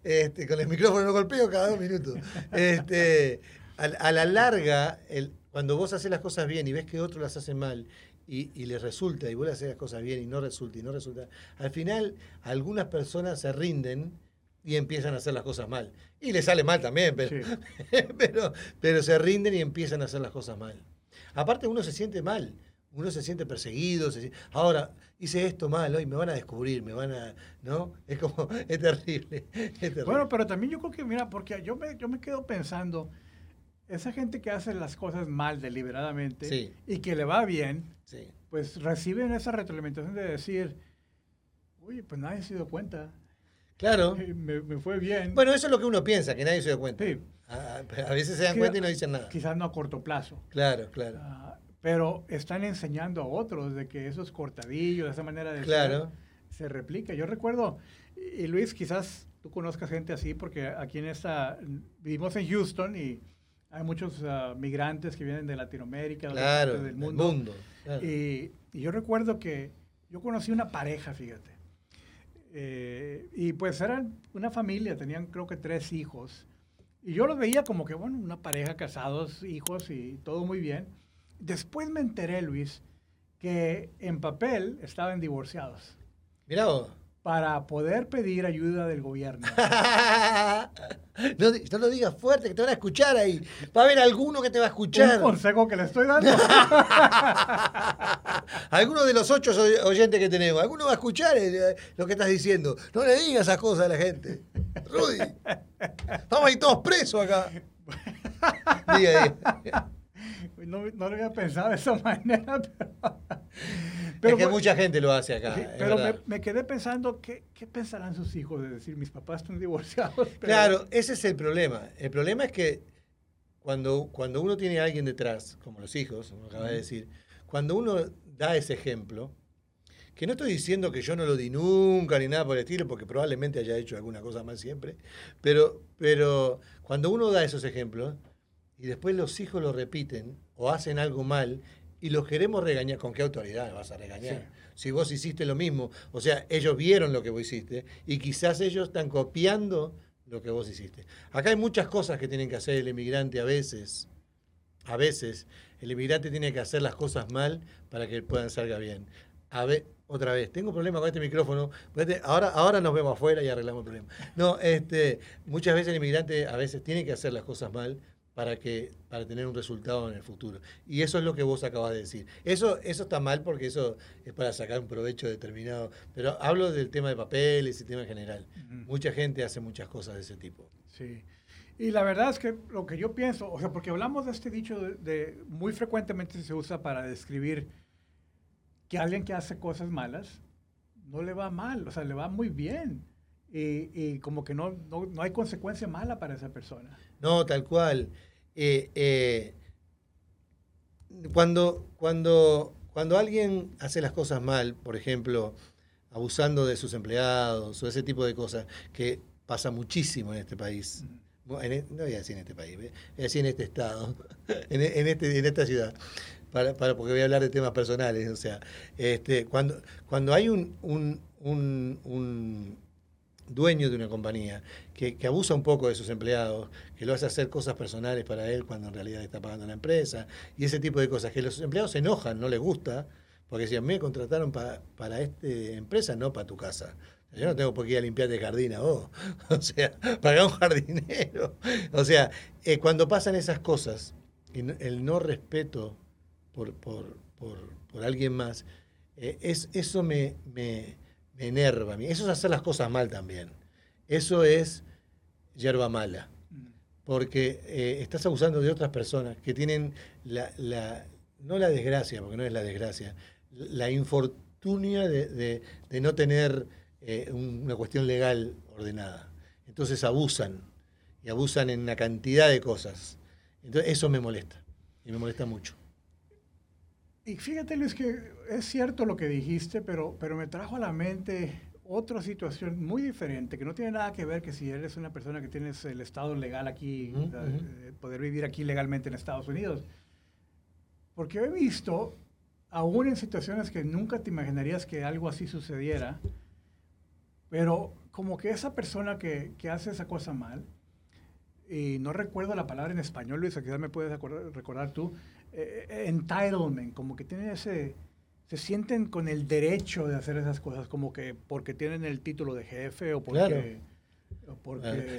Este, 0.03 0.45
con 0.47 0.59
el 0.59 0.67
micrófono 0.67 1.05
no 1.05 1.13
golpeo 1.13 1.49
cada 1.49 1.69
dos 1.69 1.79
minutos. 1.79 2.15
Este, 2.51 3.39
a, 3.77 3.83
a 3.85 4.11
la 4.11 4.25
larga, 4.25 4.99
el, 5.07 5.33
cuando 5.51 5.77
vos 5.77 5.93
haces 5.93 6.11
las 6.11 6.19
cosas 6.19 6.47
bien 6.47 6.67
y 6.67 6.73
ves 6.73 6.85
que 6.85 6.99
otros 6.99 7.21
las 7.21 7.37
hacen 7.37 7.57
mal 7.57 7.87
y, 8.27 8.51
y 8.59 8.65
les 8.65 8.81
resulta, 8.81 9.29
y 9.29 9.35
vos 9.35 9.45
le 9.45 9.51
haces 9.53 9.67
las 9.69 9.77
cosas 9.77 10.01
bien 10.01 10.21
y 10.21 10.25
no 10.25 10.39
resulta, 10.41 10.79
y 10.79 10.83
no 10.83 10.91
resulta, 10.91 11.27
al 11.57 11.71
final 11.71 12.15
algunas 12.41 12.85
personas 12.85 13.41
se 13.41 13.51
rinden 13.53 14.13
y 14.63 14.75
empiezan 14.77 15.13
a 15.13 15.17
hacer 15.17 15.33
las 15.33 15.43
cosas 15.43 15.67
mal. 15.67 15.91
Y 16.21 16.31
les 16.31 16.45
sale 16.45 16.63
mal 16.63 16.79
también, 16.79 17.15
pero, 17.15 17.29
Sí. 17.29 17.41
pero, 18.17 18.53
pero 18.79 19.03
se 19.03 19.17
rinden 19.19 19.53
y 19.53 19.59
empiezan 19.59 20.01
a 20.01 20.05
hacer 20.05 20.21
las 20.21 20.31
cosas 20.31 20.57
mal. 20.57 20.81
Aparte 21.33 21.67
uno 21.67 21.83
se 21.83 21.91
siente 21.91 22.21
mal, 22.21 22.55
uno 22.93 23.11
se 23.11 23.21
siente 23.21 23.45
perseguido, 23.45 24.09
se 24.11 24.21
siente- 24.21 24.37
ahora 24.51 24.95
hice 25.19 25.45
esto 25.45 25.67
mal, 25.69 25.93
hoy 25.95 26.05
me 26.05 26.15
van 26.15 26.29
a 26.29 26.33
descubrir, 26.33 26.81
me 26.83 26.93
van 26.93 27.11
a, 27.11 27.35
¿no? 27.61 27.93
Es 28.07 28.19
como, 28.19 28.47
es 28.69 28.79
terrible, 28.79 29.47
es 29.53 29.73
terrible. 29.73 30.03
Bueno, 30.05 30.29
pero 30.29 30.47
también 30.47 30.71
yo 30.71 30.79
creo 30.79 30.91
que, 30.91 31.03
mira, 31.03 31.29
porque 31.29 31.61
yo 31.63 31.75
me, 31.75 31.97
yo 31.97 32.07
me 32.07 32.19
quedo 32.21 32.45
pensando, 32.47 33.09
esa 33.87 34.11
gente 34.11 34.41
que 34.41 34.49
hace 34.51 34.73
las 34.73 34.95
cosas 34.95 35.27
mal 35.27 35.61
deliberadamente 35.61 36.47
Sí. 36.47 36.73
y 36.87 36.99
que 36.99 37.15
le 37.15 37.25
va 37.25 37.45
bien, 37.45 37.83
Sí. 38.05 38.27
pues 38.49 38.81
reciben 38.81 39.31
esa 39.33 39.51
retroalimentación 39.51 40.13
de 40.15 40.23
decir, 40.23 40.77
oye, 41.81 42.03
pues 42.03 42.19
nadie 42.19 42.41
se 42.41 42.55
dio 42.55 42.67
cuenta, 42.67 43.11
Claro. 43.77 44.15
me, 44.35 44.61
me 44.61 44.79
fue 44.79 44.99
bien. 44.99 45.35
Bueno, 45.35 45.53
eso 45.53 45.67
es 45.67 45.71
lo 45.71 45.79
que 45.79 45.85
uno 45.85 46.03
piensa, 46.03 46.35
que 46.35 46.45
nadie 46.45 46.61
se 46.61 46.69
da 46.69 46.77
cuenta. 46.77 47.03
Sí. 47.03 47.19
A, 47.47 47.77
a 48.07 48.13
veces 48.13 48.37
se 48.37 48.43
dan 48.43 48.57
cuenta 48.57 48.77
y 48.77 48.81
no 48.81 48.87
dicen 48.87 49.11
nada. 49.11 49.27
Quizás 49.29 49.57
no 49.57 49.65
a 49.65 49.71
corto 49.71 50.03
plazo. 50.03 50.41
Claro, 50.49 50.89
claro. 50.91 51.19
Ah, 51.21 51.59
pero 51.81 52.23
están 52.29 52.63
enseñando 52.63 53.21
a 53.21 53.25
otros 53.27 53.75
de 53.75 53.87
que 53.89 54.07
esos 54.07 54.31
cortadillos, 54.31 55.09
esa 55.09 55.23
manera 55.23 55.51
de 55.51 55.61
Claro. 55.61 56.11
ser, 56.49 56.57
se 56.57 56.69
replica. 56.69 57.13
Yo 57.13 57.25
recuerdo, 57.25 57.77
y 58.37 58.47
Luis, 58.47 58.73
quizás 58.73 59.27
tú 59.41 59.49
conozcas 59.51 59.89
gente 59.89 60.13
así, 60.13 60.33
porque 60.33 60.67
aquí 60.67 60.99
en 60.99 61.05
esta, 61.05 61.59
vivimos 61.99 62.35
en 62.37 62.47
Houston 62.47 62.95
y 62.95 63.19
hay 63.73 63.83
muchos 63.83 64.21
ah, 64.23 64.55
migrantes 64.57 65.15
que 65.17 65.23
vienen 65.25 65.47
de 65.47 65.55
Latinoamérica, 65.55 66.29
Claro, 66.29 66.73
del 66.75 66.83
del 66.83 66.95
mundo. 66.95 67.23
mundo. 67.25 67.55
claro. 67.83 68.05
Y, 68.05 68.53
y 68.71 68.81
yo 68.81 68.91
recuerdo 68.91 69.39
que 69.39 69.71
yo 70.09 70.21
conocí 70.21 70.51
una 70.51 70.71
pareja, 70.71 71.13
fíjate. 71.13 71.51
Eh, 72.53 73.29
y 73.33 73.53
pues 73.53 73.81
eran 73.81 74.15
una 74.33 74.51
familia, 74.51 74.95
tenían 74.95 75.25
creo 75.27 75.47
que 75.47 75.57
tres 75.57 75.91
hijos. 75.91 76.45
Y 77.01 77.13
yo 77.13 77.25
los 77.27 77.37
veía 77.37 77.63
como 77.63 77.83
que, 77.83 77.95
bueno, 77.95 78.17
una 78.17 78.37
pareja 78.41 78.75
casados, 78.77 79.43
hijos 79.43 79.89
y 79.89 80.19
todo 80.23 80.45
muy 80.45 80.59
bien. 80.59 80.87
Después 81.39 81.89
me 81.89 81.99
enteré, 81.99 82.41
Luis, 82.41 82.81
que 83.39 83.91
en 83.99 84.21
papel 84.21 84.79
estaban 84.81 85.19
divorciados. 85.19 85.97
Mirá 86.47 86.65
vos. 86.67 86.95
Para 87.23 87.65
poder 87.65 88.09
pedir 88.09 88.45
ayuda 88.45 88.85
del 88.85 89.01
gobierno. 89.01 89.47
no, 91.37 91.51
no, 91.71 91.77
lo 91.77 91.89
digas 91.89 92.13
fuerte, 92.19 92.49
que 92.49 92.53
te 92.53 92.61
van 92.61 92.69
a 92.69 92.73
escuchar 92.73 93.15
ahí. 93.15 93.39
Va 93.75 93.83
a 93.83 93.85
haber 93.85 93.99
alguno 93.99 94.41
que 94.41 94.49
te 94.49 94.59
va 94.59 94.65
a 94.65 94.67
escuchar. 94.67 95.17
Un 95.17 95.23
consejo 95.23 95.65
que 95.65 95.77
le 95.77 95.83
estoy 95.83 96.05
dando. 96.05 96.29
alguno 98.71 99.05
de 99.05 99.13
los 99.13 99.31
ocho 99.31 99.51
oyentes 99.85 100.19
que 100.19 100.27
tenemos, 100.27 100.61
alguno 100.61 100.83
va 100.83 100.91
a 100.91 100.95
escuchar 100.95 101.37
eh, 101.37 101.77
lo 101.95 102.05
que 102.05 102.11
estás 102.11 102.27
diciendo. 102.27 102.75
No 102.93 103.05
le 103.05 103.15
digas 103.15 103.43
esas 103.43 103.57
cosas 103.57 103.85
a 103.85 103.87
la 103.87 103.95
gente. 103.95 104.41
Rudy, 104.91 105.19
vamos 106.29 106.49
a 106.49 106.51
ir 106.51 106.59
todos 106.59 106.79
presos 106.79 107.21
acá. 107.21 107.49
Diga, 108.97 109.35
diga. 109.63 109.89
No, 110.65 110.85
no, 110.85 111.09
lo 111.09 111.15
había 111.15 111.31
pensado 111.33 111.69
de 111.69 111.75
esa 111.75 111.95
manera, 112.03 112.61
pero... 114.21 114.37
es 114.37 114.43
que 114.43 114.49
mucha 114.49 114.75
gente 114.75 115.01
lo 115.01 115.11
hace 115.11 115.35
acá. 115.35 115.55
pero 115.77 115.97
me, 116.25 116.41
quedé 116.41 116.63
pensando, 116.63 117.19
¿qué, 117.21 117.45
¿qué, 117.53 117.67
pensarán 117.67 118.15
sus 118.15 118.35
hijos 118.35 118.61
de 118.61 118.69
decir, 118.69 118.95
mis 118.95 119.11
papás 119.11 119.41
están 119.41 119.59
divorciados? 119.59 120.27
Claro, 120.39 120.87
ese 120.91 121.13
es 121.13 121.25
el 121.25 121.35
problema. 121.35 121.89
El 121.97 122.09
problema 122.09 122.45
es 122.45 122.51
que 122.51 122.83
cuando, 123.59 124.09
cuando 124.11 124.41
uno 124.41 124.57
tiene 124.57 124.79
a 124.79 124.85
alguien 124.85 125.05
detrás, 125.05 125.57
como 125.63 125.79
los 125.79 125.95
hijos, 125.95 126.31
como 126.31 126.45
acaba 126.45 126.69
de 126.69 126.77
decir, 126.77 127.09
cuando 127.45 127.75
uno 127.75 127.95
da 128.37 128.55
ese 128.55 128.73
ejemplo, 128.73 129.31
que 130.15 130.27
no 130.27 130.33
estoy 130.33 130.51
diciendo 130.51 130.91
que 130.91 131.01
yo 131.01 131.15
no 131.15 131.25
lo 131.25 131.35
di 131.35 131.49
nunca 131.49 132.19
ni 132.19 132.27
nada 132.27 132.45
por 132.45 132.57
el 132.57 132.63
estilo, 132.63 132.87
porque 132.87 133.05
probablemente 133.05 133.59
haya 133.59 133.77
hecho 133.77 133.95
alguna 133.95 134.21
cosa 134.21 134.43
mal 134.43 134.57
siempre, 134.57 134.97
pero, 135.41 135.81
pero 135.97 136.59
cuando 136.81 137.09
uno 137.09 137.31
da 137.31 137.43
esos 137.43 137.63
ejemplos 137.63 138.15
y 138.77 138.87
después 138.87 139.15
los 139.15 139.39
hijos 139.39 139.61
lo 139.61 139.73
repiten 139.73 140.37
o 140.63 140.69
hacen 140.69 140.97
algo 140.97 141.23
mal 141.23 141.61
y 141.99 142.09
los 142.09 142.27
queremos 142.27 142.63
regañar, 142.63 142.97
¿con 142.97 143.13
qué 143.13 143.21
autoridad 143.21 143.73
vas 143.73 143.91
a 143.91 143.97
regañar? 143.97 144.49
Si 144.75 144.91
vos 144.91 145.11
hiciste 145.11 145.45
lo 145.45 145.55
mismo, 145.55 145.91
o 146.11 146.21
sea, 146.21 146.45
ellos 146.49 146.75
vieron 146.77 147.13
lo 147.13 147.21
que 147.21 147.29
vos 147.29 147.41
hiciste 147.41 147.85
y 148.05 148.17
quizás 148.17 148.61
ellos 148.61 148.87
están 148.87 149.09
copiando 149.09 149.93
lo 150.25 150.41
que 150.41 150.49
vos 150.49 150.69
hiciste. 150.69 151.05
Acá 151.31 151.49
hay 151.49 151.55
muchas 151.57 151.87
cosas 151.87 152.17
que 152.17 152.27
tienen 152.27 152.49
que 152.49 152.55
hacer 152.55 152.75
el 152.75 152.87
inmigrante 152.87 153.39
a 153.39 153.43
veces. 153.43 154.07
A 154.85 154.97
veces 154.97 155.47
el 155.81 155.91
inmigrante 155.91 156.31
tiene 156.31 156.53
que 156.53 156.59
hacer 156.59 156.81
las 156.81 156.95
cosas 156.95 157.31
mal 157.31 157.61
para 157.89 158.07
que 158.07 158.23
puedan 158.23 158.49
salga 158.49 158.77
bien. 158.77 159.05
A 159.49 159.65
ver, 159.65 159.85
otra 160.07 160.33
vez, 160.33 160.51
tengo 160.51 160.71
problema 160.71 160.99
con 160.99 161.07
este 161.07 161.19
micrófono. 161.19 161.71
Ahora, 162.23 162.49
ahora 162.49 162.81
nos 162.81 162.93
vemos 162.93 163.13
afuera 163.13 163.43
y 163.43 163.49
arreglamos 163.49 163.81
el 163.81 163.83
problema. 163.83 164.07
No, 164.35 164.59
este, 164.59 165.19
muchas 165.45 165.75
veces 165.75 165.89
el 165.89 165.97
inmigrante 165.97 166.47
a 166.47 166.55
veces 166.55 166.83
tiene 166.83 167.05
que 167.05 167.11
hacer 167.11 167.33
las 167.33 167.43
cosas 167.43 167.71
mal 167.71 167.99
para, 168.33 168.59
que, 168.59 168.91
para 169.09 169.27
tener 169.27 169.45
un 169.45 169.53
resultado 169.53 170.09
en 170.09 170.15
el 170.15 170.23
futuro. 170.23 170.59
Y 170.87 171.01
eso 171.01 171.17
es 171.17 171.23
lo 171.23 171.35
que 171.35 171.43
vos 171.43 171.63
acabas 171.63 171.93
de 171.93 171.99
decir. 171.99 172.25
Eso, 172.43 172.79
eso 172.81 173.03
está 173.03 173.19
mal 173.19 173.43
porque 173.43 173.67
eso 173.67 173.97
es 174.25 174.33
para 174.33 174.53
sacar 174.53 174.79
un 174.79 174.87
provecho 174.87 175.27
determinado. 175.27 175.91
Pero 176.13 176.41
hablo 176.41 176.71
del 176.71 176.89
tema 176.89 177.09
de 177.09 177.15
papeles 177.15 177.79
y 177.81 177.85
tema 177.85 178.01
en 178.01 178.07
general. 178.07 178.45
Mucha 178.87 179.11
gente 179.11 179.43
hace 179.43 179.59
muchas 179.59 179.87
cosas 179.87 180.15
de 180.15 180.21
ese 180.21 180.37
tipo. 180.37 180.69
Sí. 180.87 181.23
Y 181.77 181.91
la 181.91 182.03
verdad 182.03 182.29
es 182.29 182.39
que 182.39 182.55
lo 182.69 182.85
que 182.85 182.97
yo 182.97 183.13
pienso, 183.13 183.51
o 183.51 183.59
sea, 183.59 183.71
porque 183.71 183.89
hablamos 183.89 184.25
de 184.25 184.31
este 184.31 184.49
dicho 184.49 184.79
de, 184.79 185.43
muy 185.47 185.73
frecuentemente 185.73 186.41
se 186.41 186.53
usa 186.53 186.81
para 186.81 187.03
describir 187.03 187.69
que 188.87 188.99
alguien 188.99 189.25
que 189.25 189.33
hace 189.33 189.57
cosas 189.57 189.89
malas 189.89 190.41
no 191.07 191.23
le 191.23 191.33
va 191.33 191.49
mal, 191.49 191.87
o 191.87 191.91
sea, 191.91 192.03
le 192.03 192.13
va 192.13 192.29
muy 192.29 192.49
bien. 192.49 193.03
Y, 193.55 194.17
como 194.19 194.43
que 194.43 194.55
no, 194.55 194.71
no, 194.89 195.05
no 195.05 195.21
hay 195.21 195.29
consecuencia 195.29 195.87
mala 195.87 196.17
para 196.17 196.33
esa 196.33 196.49
persona. 196.49 196.97
No, 197.21 197.45
tal 197.45 197.63
cual. 197.63 198.09
Eh, 198.55 198.89
eh, 198.95 199.55
cuando, 201.31 201.87
cuando, 201.95 202.75
cuando 202.93 203.17
alguien 203.17 203.75
hace 203.79 204.01
las 204.01 204.11
cosas 204.11 204.41
mal, 204.41 204.73
por 204.73 204.95
ejemplo, 204.95 205.53
abusando 206.09 206.65
de 206.65 206.75
sus 206.77 206.93
empleados 206.93 207.81
o 207.83 207.87
ese 207.87 208.01
tipo 208.01 208.25
de 208.25 208.33
cosas, 208.33 208.65
que 208.91 209.21
pasa 209.45 209.69
muchísimo 209.69 210.33
en 210.33 210.39
este 210.39 210.57
país. 210.57 211.05
E, 211.61 211.85
no 211.91 212.03
voy 212.03 212.13
a 212.13 212.17
decir 212.17 212.35
en 212.35 212.39
este 212.39 212.55
país, 212.55 212.75
voy 212.77 212.87
a 212.87 213.21
decir 213.21 213.41
en 213.41 213.47
este 213.47 213.63
estado, 213.65 214.15
en, 214.47 214.81
este, 215.07 215.37
en 215.37 215.45
esta 215.45 215.65
ciudad, 215.67 215.93
para, 216.51 216.73
para, 216.73 216.95
porque 216.95 217.11
voy 217.11 217.21
a 217.21 217.25
hablar 217.25 217.41
de 217.41 217.49
temas 217.49 217.71
personales. 217.71 218.29
O 218.29 218.35
sea, 218.35 218.59
este, 218.97 219.45
cuando, 219.45 219.79
cuando 220.07 220.33
hay 220.33 220.49
un, 220.49 220.75
un, 220.81 221.21
un 221.39 222.77
dueño 223.47 223.89
de 223.89 223.95
una 223.95 224.07
compañía 224.07 224.63
que, 224.93 225.17
abusa 225.25 225.53
un 225.53 225.63
poco 225.63 225.89
de 225.89 225.95
sus 225.95 226.09
empleados, 226.09 226.69
que 226.97 227.05
lo 227.05 227.13
hace 227.13 227.25
hacer 227.25 227.49
cosas 227.49 227.75
personales 227.75 228.23
para 228.23 228.49
él 228.51 228.65
cuando 228.65 228.87
en 228.87 228.93
realidad 228.93 229.21
está 229.21 229.41
pagando 229.41 229.67
la 229.67 229.73
empresa, 229.73 230.27
y 230.57 230.65
ese 230.65 230.79
tipo 230.79 230.99
de 230.99 231.09
cosas, 231.09 231.31
que 231.31 231.41
los 231.41 231.59
empleados 231.61 231.91
se 231.91 231.99
enojan, 231.99 232.39
no 232.39 232.49
les 232.49 232.59
gusta, 232.59 233.07
porque 233.49 233.67
si 233.67 233.79
me 233.81 233.99
contrataron 233.99 234.51
para, 234.51 234.81
esta 235.21 235.47
empresa, 235.47 236.15
no 236.15 236.33
para 236.33 236.47
tu 236.47 236.57
casa. 236.57 236.95
Yo 237.35 237.45
no 237.45 237.55
tengo 237.55 237.73
por 237.73 237.85
qué 237.85 237.93
ir 237.93 237.97
a 237.97 238.01
limpiar 238.01 238.29
de 238.29 238.39
jardín 238.39 238.73
a 238.73 238.79
vos. 238.79 239.09
O 239.49 239.61
sea, 239.61 239.91
pagar 240.21 240.45
un 240.45 240.51
jardinero. 240.51 241.55
O 241.91 242.05
sea, 242.05 242.31
eh, 242.63 242.79
cuando 242.79 243.07
pasan 243.07 243.35
esas 243.35 243.59
cosas, 243.59 244.15
el 244.53 245.03
no 245.03 245.19
respeto 245.19 245.97
por, 246.51 246.73
por, 246.75 247.17
por, 247.37 248.03
alguien 248.03 248.33
más, 248.33 248.65
eh, 249.17 249.37
es, 249.41 249.69
eso 249.73 250.03
me, 250.03 250.35
me 250.45 250.97
me 251.33 251.47
enerva. 251.47 251.95
Eso 251.95 252.23
es 252.23 252.29
hacer 252.29 252.49
las 252.49 252.61
cosas 252.61 252.89
mal 252.89 253.09
también. 253.09 253.49
Eso 254.07 254.43
es 254.43 254.83
hierba 255.55 255.89
mala. 255.89 256.29
Porque 257.05 257.61
eh, 257.65 257.99
estás 258.01 258.25
abusando 258.25 258.61
de 258.61 258.71
otras 258.71 258.89
personas 258.89 259.37
que 259.37 259.53
tienen 259.53 259.93
la, 260.23 260.51
la, 260.57 261.05
no 261.39 261.57
la 261.57 261.69
desgracia, 261.69 262.21
porque 262.21 262.37
no 262.37 262.43
es 262.43 262.53
la 262.53 262.63
desgracia, 262.63 263.15
la 263.51 263.91
infortunia 263.91 265.07
de, 265.07 265.61
no 266.01 266.15
tener 266.15 266.67
eh, 267.01 267.29
una 267.31 267.75
cuestión 267.75 268.07
legal 268.07 268.55
ordenada. 268.77 269.29
Entonces 269.67 270.03
abusan, 270.03 270.61
y 271.23 271.29
abusan 271.29 271.69
en 271.69 271.81
una 271.81 271.95
cantidad 271.95 272.49
de 272.49 272.61
cosas. 272.61 273.17
Entonces 273.63 273.91
eso 273.91 274.09
me 274.09 274.19
molesta, 274.19 274.63
y 275.03 275.11
me 275.11 275.17
molesta 275.17 275.45
mucho. 275.45 275.75
Y 277.25 277.37
fíjate, 277.37 277.77
Luis, 277.77 277.95
que 277.95 278.19
es 278.49 278.65
cierto 278.65 279.05
lo 279.05 279.15
que 279.15 279.29
dijiste, 279.29 279.81
pero, 279.81 280.17
pero 280.19 280.35
me 280.35 280.47
trajo 280.47 280.75
a 280.75 280.79
la 280.79 280.91
mente 280.91 281.61
otra 281.85 282.21
situación 282.21 282.83
muy 282.85 283.01
diferente, 283.01 283.57
que 283.57 283.63
no 283.63 283.73
tiene 283.73 283.91
nada 283.91 284.11
que 284.11 284.25
ver 284.25 284.41
que 284.41 284.51
si 284.51 284.69
eres 284.69 284.97
una 284.97 285.13
persona 285.13 285.41
que 285.41 285.47
tienes 285.47 285.85
el 285.85 286.01
estado 286.01 286.35
legal 286.35 286.67
aquí, 286.67 287.13
eh, 287.15 287.93
poder 288.01 288.19
vivir 288.19 288.43
aquí 288.43 288.65
legalmente 288.65 289.07
en 289.07 289.15
Estados 289.15 289.47
Unidos. 289.47 289.85
Porque 291.15 291.39
he 291.39 291.49
visto, 291.49 292.17
aún 292.69 293.07
en 293.07 293.15
situaciones 293.15 293.71
que 293.71 293.85
nunca 293.85 294.19
te 294.19 294.29
imaginarías 294.29 294.85
que 294.85 295.05
algo 295.05 295.29
así 295.29 295.47
sucediera, 295.47 296.19
pero 297.49 297.93
como 298.11 298.35
que 298.35 298.49
esa 298.49 298.75
persona 298.75 299.17
que, 299.17 299.53
que 299.57 299.69
hace 299.69 299.91
esa 299.91 300.07
cosa 300.07 300.33
mal, 300.33 300.65
y 301.69 301.99
no 301.99 302.11
recuerdo 302.11 302.53
la 302.53 302.67
palabra 302.67 302.91
en 302.91 302.99
español, 302.99 303.39
Luis, 303.39 303.55
quizás 303.55 303.79
me 303.79 303.89
puedes 303.89 304.11
recordar 304.11 304.91
tú, 304.91 305.13
eh, 305.55 305.85
eh, 305.89 306.03
entitlement, 306.07 306.93
como 306.93 307.15
que 307.15 307.23
tienen 307.23 307.49
ese, 307.49 307.95
se 308.47 308.57
sienten 308.57 309.05
con 309.05 309.27
el 309.27 309.47
derecho 309.47 310.07
de 310.07 310.15
hacer 310.15 310.37
esas 310.37 310.59
cosas, 310.59 310.87
como 310.87 311.13
que 311.13 311.35
porque 311.35 311.73
tienen 311.73 312.05
el 312.05 312.21
título 312.21 312.55
de 312.55 312.63
jefe 312.63 313.13
o 313.13 313.23
porque... 313.23 313.79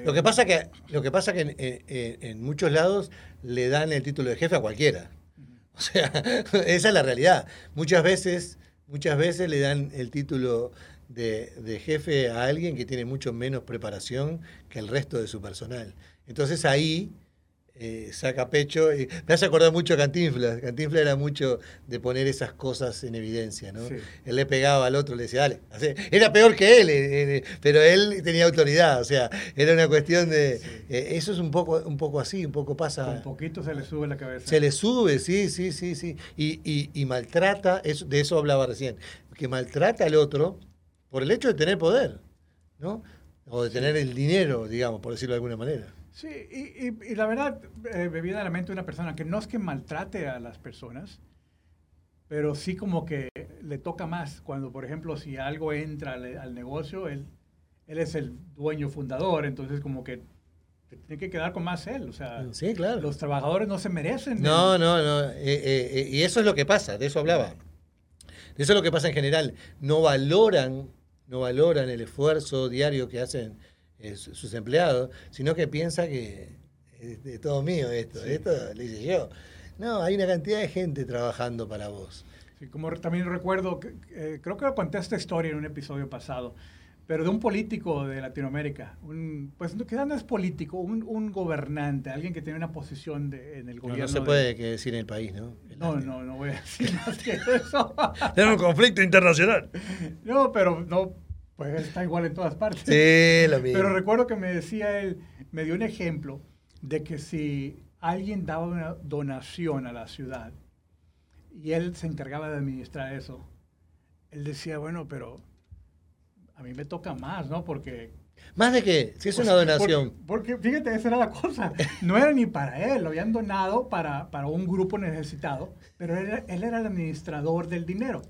Lo 0.05 0.13
que 0.13 0.23
pasa 0.23 0.45
que, 0.45 0.69
lo 0.89 1.01
que, 1.01 1.11
pasa 1.11 1.33
que 1.33 1.85
en, 2.21 2.43
muchos 2.43 2.71
lados 2.71 3.11
le 3.43 3.69
dan 3.69 3.93
el 3.93 4.03
título 4.03 4.29
de 4.29 4.37
jefe 4.37 4.57
a 4.57 4.61
cualquiera. 4.61 5.11
O 5.77 5.81
sea, 5.81 6.07
esa 6.67 6.89
es 6.89 6.95
la 6.95 7.03
realidad. 7.03 7.49
Muchas 7.75 8.05
veces, 8.05 8.59
muchas 8.87 9.19
veces 9.19 9.49
le 9.49 9.59
dan 9.59 9.91
el 9.93 10.13
título 10.13 10.71
de, 11.09 11.53
de, 11.57 11.81
jefe 11.81 12.31
a 12.31 12.45
alguien 12.45 12.77
que 12.77 12.87
tiene 12.87 13.05
mucho 13.05 13.33
menos 13.33 13.65
preparación 13.65 14.41
que 14.69 14.79
el 14.79 14.87
resto 14.87 15.21
de 15.21 15.27
su 15.27 15.41
personal. 15.41 15.97
Entonces 16.29 16.65
ahí 16.65 17.13
eh, 17.77 18.11
saca 18.13 18.51
pecho. 18.51 18.95
Y 18.95 19.09
me 19.27 19.35
hace 19.35 19.47
acordar 19.47 19.73
mucho 19.73 19.95
a 19.95 19.97
Cantinflas. 19.97 20.61
Cantinflas 20.61 21.03
era 21.03 21.17
mucho 21.17 21.59
de 21.87 21.99
poner 21.99 22.27
esas 22.27 22.53
cosas 22.53 23.03
en 23.03 23.15
evidencia, 23.17 23.73
¿no? 23.73 23.81
Él 24.25 24.37
le 24.37 24.47
pegaba 24.47 24.87
al 24.87 24.95
otro, 24.95 25.17
le 25.17 25.25
decía, 25.25 25.41
dale. 25.41 25.61
Era 26.11 26.33
peor 26.33 26.55
que 26.55 26.81
él, 26.81 26.91
eh, 26.91 27.37
eh, 27.37 27.45
pero 27.61 27.81
él 27.83 28.23
tenía 28.23 28.45
autoridad. 28.45 29.01
O 29.01 29.05
sea, 29.05 29.29
era 29.57 29.73
una 29.73 29.89
cuestión 29.89 30.31
de. 30.31 30.61
eso 30.89 31.33
es 31.33 31.39
un 31.39 31.51
poco, 31.51 31.83
un 31.85 31.97
poco 31.97 32.21
así, 32.21 32.47
un 32.47 32.53
poco 32.53 32.77
pasa. 32.77 33.11
Un 33.11 33.23
poquito 33.23 33.63
se 33.63 33.75
le 33.75 33.83
sube 33.83 34.07
la 34.07 34.17
cabeza. 34.17 34.47
Se 34.47 34.61
le 34.61 34.71
sube, 34.71 35.19
sí, 35.19 35.51
sí, 35.51 35.73
sí, 35.73 35.95
sí. 35.95 36.17
Y, 36.37 36.91
y, 36.95 37.05
maltrata, 37.07 37.81
eso, 37.85 38.05
de 38.05 38.21
eso 38.21 38.39
hablaba 38.39 38.67
recién, 38.67 38.97
que 39.37 39.49
maltrata 39.49 40.05
al 40.05 40.15
otro 40.15 40.59
por 41.11 41.23
el 41.23 41.31
hecho 41.31 41.49
de 41.49 41.55
tener 41.55 41.79
poder, 41.79 42.19
¿no? 42.79 43.03
O 43.47 43.63
de 43.65 43.71
tener 43.71 43.97
el 43.97 44.15
dinero, 44.15 44.67
digamos, 44.69 45.01
por 45.01 45.13
decirlo 45.13 45.35
de 45.35 45.37
alguna 45.37 45.57
manera. 45.57 45.87
Sí, 46.15 46.29
y, 46.29 47.15
la 47.17 47.27
verdad, 47.27 47.61
eh, 47.93 48.09
a 48.37 48.45
la 48.45 48.51
mente 48.51 48.71
una 48.71 48.87
persona 48.87 49.17
que 49.17 49.25
no 49.25 49.37
es 49.37 49.49
que 49.49 49.59
maltrate 49.59 50.29
a 50.29 50.39
las 50.39 50.59
personas, 50.59 51.21
pero 52.29 52.55
sí 52.55 52.77
como 52.77 53.05
que 53.05 53.29
le 53.63 53.79
toca 53.79 54.07
más. 54.07 54.41
Cuando, 54.41 54.71
por 54.71 54.85
ejemplo, 54.85 55.17
si 55.17 55.37
algo 55.39 55.73
entra 55.73 56.13
al, 56.13 56.55
negocio, 56.55 57.09
él, 57.09 57.27
él 57.89 57.99
es 57.99 58.15
el 58.15 58.39
dueño 58.55 58.89
fundador, 58.89 59.45
entonces 59.45 59.81
como 59.81 60.05
que 60.05 60.23
tiene 60.89 61.19
que 61.19 61.31
quedar 61.31 61.53
con 61.53 61.65
más 61.65 61.85
él. 61.89 62.09
O 62.09 62.13
sea, 62.13 62.47
Sí, 62.53 62.75
claro. 62.75 63.01
los 63.01 63.19
trabajadores 63.19 63.67
no 63.67 63.81
se 63.81 63.89
merecen. 63.89 64.41
No, 64.41 64.79
no, 64.79 65.03
no. 65.03 65.31
eh, 65.31 65.35
eh, 65.37 65.91
eh, 65.95 66.09
y 66.13 66.23
eso 66.23 66.39
es 66.39 66.47
lo 66.47 66.55
que 66.55 66.65
pasa, 66.65 66.97
de 66.97 67.07
eso 67.07 67.19
hablaba. 67.19 67.55
Eso 68.57 68.73
es 68.73 68.77
lo 68.77 68.83
que 68.83 68.93
pasa 68.93 69.09
en 69.09 69.15
general. 69.15 69.55
No 69.81 70.01
valoran, 70.01 70.89
no 71.27 71.41
valoran 71.41 71.91
el 71.91 72.03
esfuerzo 72.03 72.69
diario 72.69 73.09
que 73.09 73.21
hacen 73.21 73.59
eh, 74.05 74.17
su- 74.17 74.35
sus 74.35 74.55
empleados, 74.55 75.11
sino 75.31 75.55
que 75.55 75.67
piensa 75.69 76.07
que 76.07 76.57
es 77.01 77.23
de 77.25 77.39
todo 77.39 77.63
mío 77.63 77.91
esto, 77.91 78.25
esto 78.25 78.51
lo 78.75 78.83
hice 78.83 79.05
yo. 79.05 79.29
No, 79.79 80.03
hay 80.03 80.15
una 80.15 80.27
cantidad 80.27 80.61
de 80.61 80.69
gente 80.69 81.05
trabajando 81.05 81.69
para 81.69 81.89
vos. 81.89 82.25
Sí, 82.61 82.69
como 82.69 82.91
también 82.93 83.27
recuerdo, 83.29 83.81
que- 83.81 83.95
eh, 84.13 84.41
creo 84.43 84.57
que 84.57 84.73
conté 84.75 84.99
esta 84.99 85.17
historia 85.17 85.51
en 85.51 85.57
un 85.59 85.65
episodio 85.65 86.09
pasado, 86.09 86.55
pero 87.07 87.23
de 87.25 87.29
un 87.29 87.39
político 87.41 88.07
de 88.07 88.21
Latinoamérica, 88.21 88.97
un, 89.03 89.53
pues 89.59 89.75
no, 89.75 89.85
quizás 89.87 90.07
no 90.07 90.15
es 90.15 90.23
político, 90.23 90.79
un, 90.79 91.03
un 91.03 91.33
gobernante, 91.33 92.09
alguien 92.11 92.33
que 92.33 92.41
tiene 92.41 92.57
una 92.57 92.73
posición 92.73 93.29
de- 93.31 93.59
en 93.59 93.69
el 93.69 93.77
No, 93.77 93.83
gobierno. 93.83 94.05
no 94.05 94.09
se 94.09 94.21
de- 94.21 94.25
puede 94.25 94.55
que 94.55 94.65
decir 94.71 94.95
en 94.95 95.01
el 95.01 95.07
país, 95.07 95.35
¿no? 95.35 95.55
No, 95.77 95.97
no, 96.01 96.23
no 96.23 96.37
voy 96.37 96.51
a 96.51 96.53
decir 96.61 96.91
más 96.95 97.19
que 97.19 97.33
eso. 97.33 97.95
Tenemos 98.35 98.59
un 98.61 98.65
conflicto 98.67 99.03
internacional. 99.03 99.69
no, 100.23 100.51
pero 100.53 100.81
no, 100.89 101.13
pues 101.57 101.81
está 101.83 102.03
igual 102.03 102.27
en 102.27 102.35
todas 102.35 102.55
partes. 102.55 102.83
Sí, 102.85 103.49
lo 103.51 103.61
mismo. 103.61 103.79
Pero 103.79 103.93
recuerdo 103.95 104.27
que 104.27 104.37
me 104.37 104.53
decía 104.53 104.99
él, 105.01 105.21
me 105.53 105.65
dio 105.65 105.75
un 105.75 105.83
ejemplo 105.83 106.41
de 106.83 107.03
que 107.03 107.19
si 107.19 107.79
alguien 108.01 108.45
daba 108.45 108.67
una 108.67 108.95
donación 108.95 109.87
a 109.87 109.93
la 109.93 110.09
ciudad 110.09 110.53
y 111.53 111.73
él 111.73 111.95
se 111.97 112.07
encargaba 112.07 112.51
de 112.51 112.57
administrar 112.57 113.15
eso, 113.15 113.49
él 114.31 114.45
decía, 114.45 114.79
bueno, 114.79 115.07
pero 115.09 115.37
a 116.57 116.63
mí 116.63 116.75
me 116.75 116.85
toca 116.85 117.15
más, 117.15 117.49
¿no? 117.49 117.65
Porque... 117.65 118.13
Más 118.57 118.73
de 118.73 118.83
que, 118.83 119.15
si 119.19 119.29
es 119.29 119.39
una 119.39 119.53
porque- 119.53 119.67
donación. 119.73 120.13
Porque, 120.27 120.59
fíjate, 120.59 120.95
esa 120.95 121.09
era 121.09 121.17
la 121.17 121.31
cosa. 121.31 121.73
No 122.03 122.17
era 122.17 122.33
ni 122.33 122.47
para 122.47 122.95
él, 122.95 123.03
lo 123.05 123.11
habían 123.11 123.33
donado 123.33 123.89
para, 123.89 124.31
para 124.31 124.49
un 124.49 124.67
grupo 124.67 124.99
necesitado, 124.99 125.75
pero 125.97 126.19
él 126.19 126.27
era 126.49 126.79
el 126.79 126.87
administrador 126.87 127.69
del 127.69 127.87
dinero. 127.87 128.23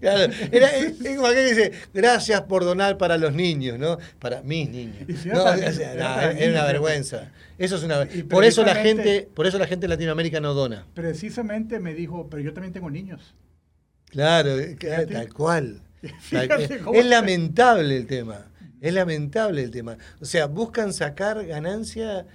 Claro, 0.00 0.32
era, 0.50 0.68
es, 0.76 0.98
como 0.98 1.26
aquel 1.26 1.48
que 1.48 1.54
dice, 1.54 1.72
gracias 1.94 2.40
por 2.42 2.64
donar 2.64 2.98
para 2.98 3.16
los 3.16 3.32
niños, 3.32 3.78
¿no? 3.78 3.98
Para 4.18 4.42
mis 4.42 4.68
niños. 4.68 5.04
Si 5.22 5.28
No, 5.28 5.44
para 5.44 5.68
o 5.68 5.72
sea, 5.72 6.30
es 6.30 6.34
niños, 6.34 6.50
una 6.50 6.64
vergüenza. 6.64 7.30
Eso 7.56 7.76
es 7.76 7.84
una 7.84 8.08
por 8.28 8.44
eso 8.44 8.64
la 8.64 8.74
gente, 8.74 9.28
por 9.32 9.46
eso 9.46 9.58
la 9.58 9.66
gente 9.66 9.86
en 9.86 9.90
Latinoamérica 9.90 10.40
no 10.40 10.54
dona. 10.54 10.86
Precisamente 10.94 11.78
me 11.78 11.94
dijo, 11.94 12.28
pero 12.28 12.42
yo 12.42 12.52
también 12.52 12.72
tengo 12.72 12.90
niños. 12.90 13.34
Claro, 14.06 14.58
eh, 14.58 14.76
Fíjate. 14.78 15.06
tal 15.06 15.32
cual. 15.32 15.82
Fíjate 16.20 16.64
es, 16.64 16.70
es 16.92 17.06
lamentable 17.06 17.96
el 17.96 18.06
tema. 18.06 18.46
Es 18.80 18.92
lamentable 18.92 19.62
el 19.62 19.70
tema. 19.70 19.98
O 20.20 20.24
sea, 20.24 20.46
buscan 20.46 20.92
sacar 20.92 21.46
ganancia 21.46 22.26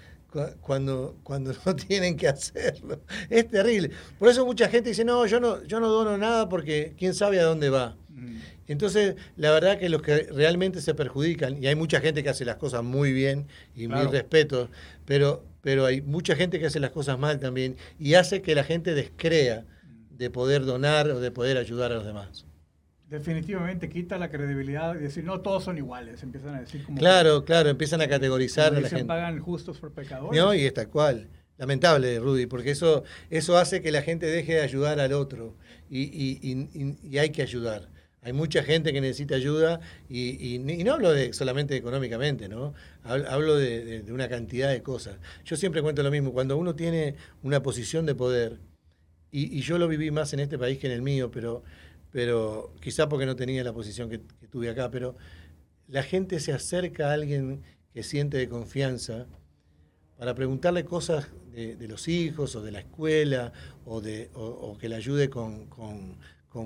cuando, 0.62 1.18
cuando 1.24 1.54
no 1.66 1.76
tienen 1.76 2.18
que 2.18 2.28
hacerlo. 2.28 3.02
Es 3.30 3.48
terrible. 3.48 3.92
Por 4.20 4.30
eso 4.30 4.46
mucha 4.46 4.70
gente 4.70 4.90
dice, 4.90 5.06
no, 5.06 5.26
yo 5.26 5.40
no, 5.40 5.64
yo 5.64 5.80
no 5.80 5.90
dono 5.90 6.18
nada 6.18 6.50
porque 6.50 6.94
quién 6.98 7.14
sabe 7.14 7.40
a 7.40 7.44
dónde 7.44 7.70
va. 7.70 7.96
Mm. 8.10 8.38
Entonces, 8.68 9.16
la 9.36 9.52
verdad 9.52 9.78
que 9.78 9.90
los 9.90 10.02
que 10.02 10.24
realmente 10.32 10.82
se 10.82 10.94
perjudican, 10.96 11.62
y 11.62 11.68
hay 11.68 11.76
mucha 11.76 12.02
gente 12.02 12.24
que 12.24 12.30
hace 12.30 12.46
las 12.46 12.56
cosas 12.56 12.84
muy 12.84 13.12
bien 13.14 13.48
y 13.76 13.86
Claro. 13.88 14.04
mil 14.04 14.12
respetos, 14.12 14.70
pero, 15.06 15.46
pero 15.62 15.86
hay 15.86 16.02
mucha 16.02 16.36
gente 16.36 16.60
que 16.60 16.66
hace 16.66 16.80
las 16.80 16.92
cosas 16.92 17.20
mal 17.20 17.40
también 17.40 17.78
y 18.00 18.16
hace 18.16 18.42
que 18.42 18.56
la 18.56 18.64
gente 18.64 18.96
descrea 18.96 19.66
de 20.10 20.30
poder 20.30 20.66
donar 20.66 21.10
o 21.10 21.20
de 21.20 21.30
poder 21.32 21.58
ayudar 21.58 21.92
a 21.92 21.96
los 21.96 22.06
demás. 22.06 22.46
Definitivamente 23.10 23.88
quita 23.88 24.18
la 24.18 24.30
credibilidad 24.32 24.96
y 24.96 25.00
decir, 25.00 25.24
no, 25.24 25.40
todos 25.42 25.64
son 25.64 25.78
iguales. 25.78 26.24
Empiezan 26.24 26.56
a 26.56 26.62
decir 26.62 26.84
como... 26.84 26.98
Claro, 26.98 27.46
claro, 27.46 27.70
empiezan 27.70 28.02
a 28.02 28.08
categorizar 28.08 28.70
como 28.70 28.80
a 28.80 28.82
la 28.82 28.90
gente. 28.90 29.06
pagan 29.06 29.40
justos 29.40 29.78
por 29.80 29.92
pecadores. 29.94 30.40
¿No? 30.42 30.54
Y 30.56 30.62
es 30.66 30.74
tal 30.74 30.90
cual. 30.90 31.30
Lamentable, 31.58 32.20
Rudy, 32.20 32.48
porque 32.48 32.72
eso, 32.72 33.04
eso 33.30 33.58
hace 33.58 33.82
que 33.82 33.92
la 33.92 34.02
gente 34.02 34.26
deje 34.26 34.56
de 34.56 34.62
ayudar 34.62 35.00
al 35.00 35.14
otro 35.14 35.56
y, 35.90 36.02
y- 36.02 36.40
y- 36.42 36.70
y- 36.74 36.98
y 37.08 37.18
hay 37.20 37.30
que 37.30 37.44
ayudar. 37.44 37.90
Hay 38.24 38.34
mucha 38.34 38.64
gente 38.64 38.92
que 38.92 39.00
necesita 39.02 39.36
ayuda 39.36 39.80
y, 40.10 40.58
no 40.84 40.94
hablo 40.94 41.12
de 41.12 41.32
solamente 41.32 41.76
económicamente, 41.76 42.50
¿no? 42.50 42.74
Hablo, 43.04 43.56
de, 43.56 43.86
de- 43.86 44.02
de 44.02 44.12
una 44.12 44.28
cantidad 44.28 44.70
de 44.72 44.82
cosas. 44.82 45.18
Yo 45.46 45.56
siempre 45.56 45.84
cuento 45.84 46.02
lo 46.02 46.10
mismo, 46.10 46.34
cuando 46.34 46.58
uno 46.58 46.74
tiene 46.76 47.16
una 47.44 47.62
posición 47.62 48.08
de 48.08 48.16
poder, 48.16 48.58
y, 49.32 49.56
y 49.56 49.62
yo 49.62 49.78
lo 49.78 49.88
viví 49.88 50.10
más 50.10 50.34
en 50.34 50.40
este 50.40 50.58
país 50.58 50.80
que 50.80 50.88
en 50.88 50.94
el 50.94 51.04
mío, 51.04 51.30
pero, 51.30 51.64
pero 52.16 52.74
quizá 52.80 53.10
porque 53.10 53.26
no 53.26 53.36
tenía 53.36 53.62
la 53.62 53.74
posición 53.74 54.10
que, 54.10 54.20
tuve 54.50 54.70
acá, 54.70 54.90
pero 54.90 55.18
la 55.90 56.02
gente 56.02 56.40
se 56.40 56.54
acerca 56.54 57.10
a 57.10 57.14
alguien 57.14 57.62
que 57.94 58.04
siente 58.04 58.38
de 58.38 58.48
confianza 58.48 59.28
para 60.18 60.34
preguntarle 60.34 60.86
cosas 60.86 61.28
de, 61.52 61.76
los 61.90 62.08
hijos 62.08 62.56
o 62.56 62.62
de 62.62 62.72
la 62.72 62.80
escuela 62.80 63.52
o, 63.84 64.02
que 64.80 64.88
le 64.88 64.96
ayude 64.96 65.30
con, 65.30 65.68
con- 65.68 66.18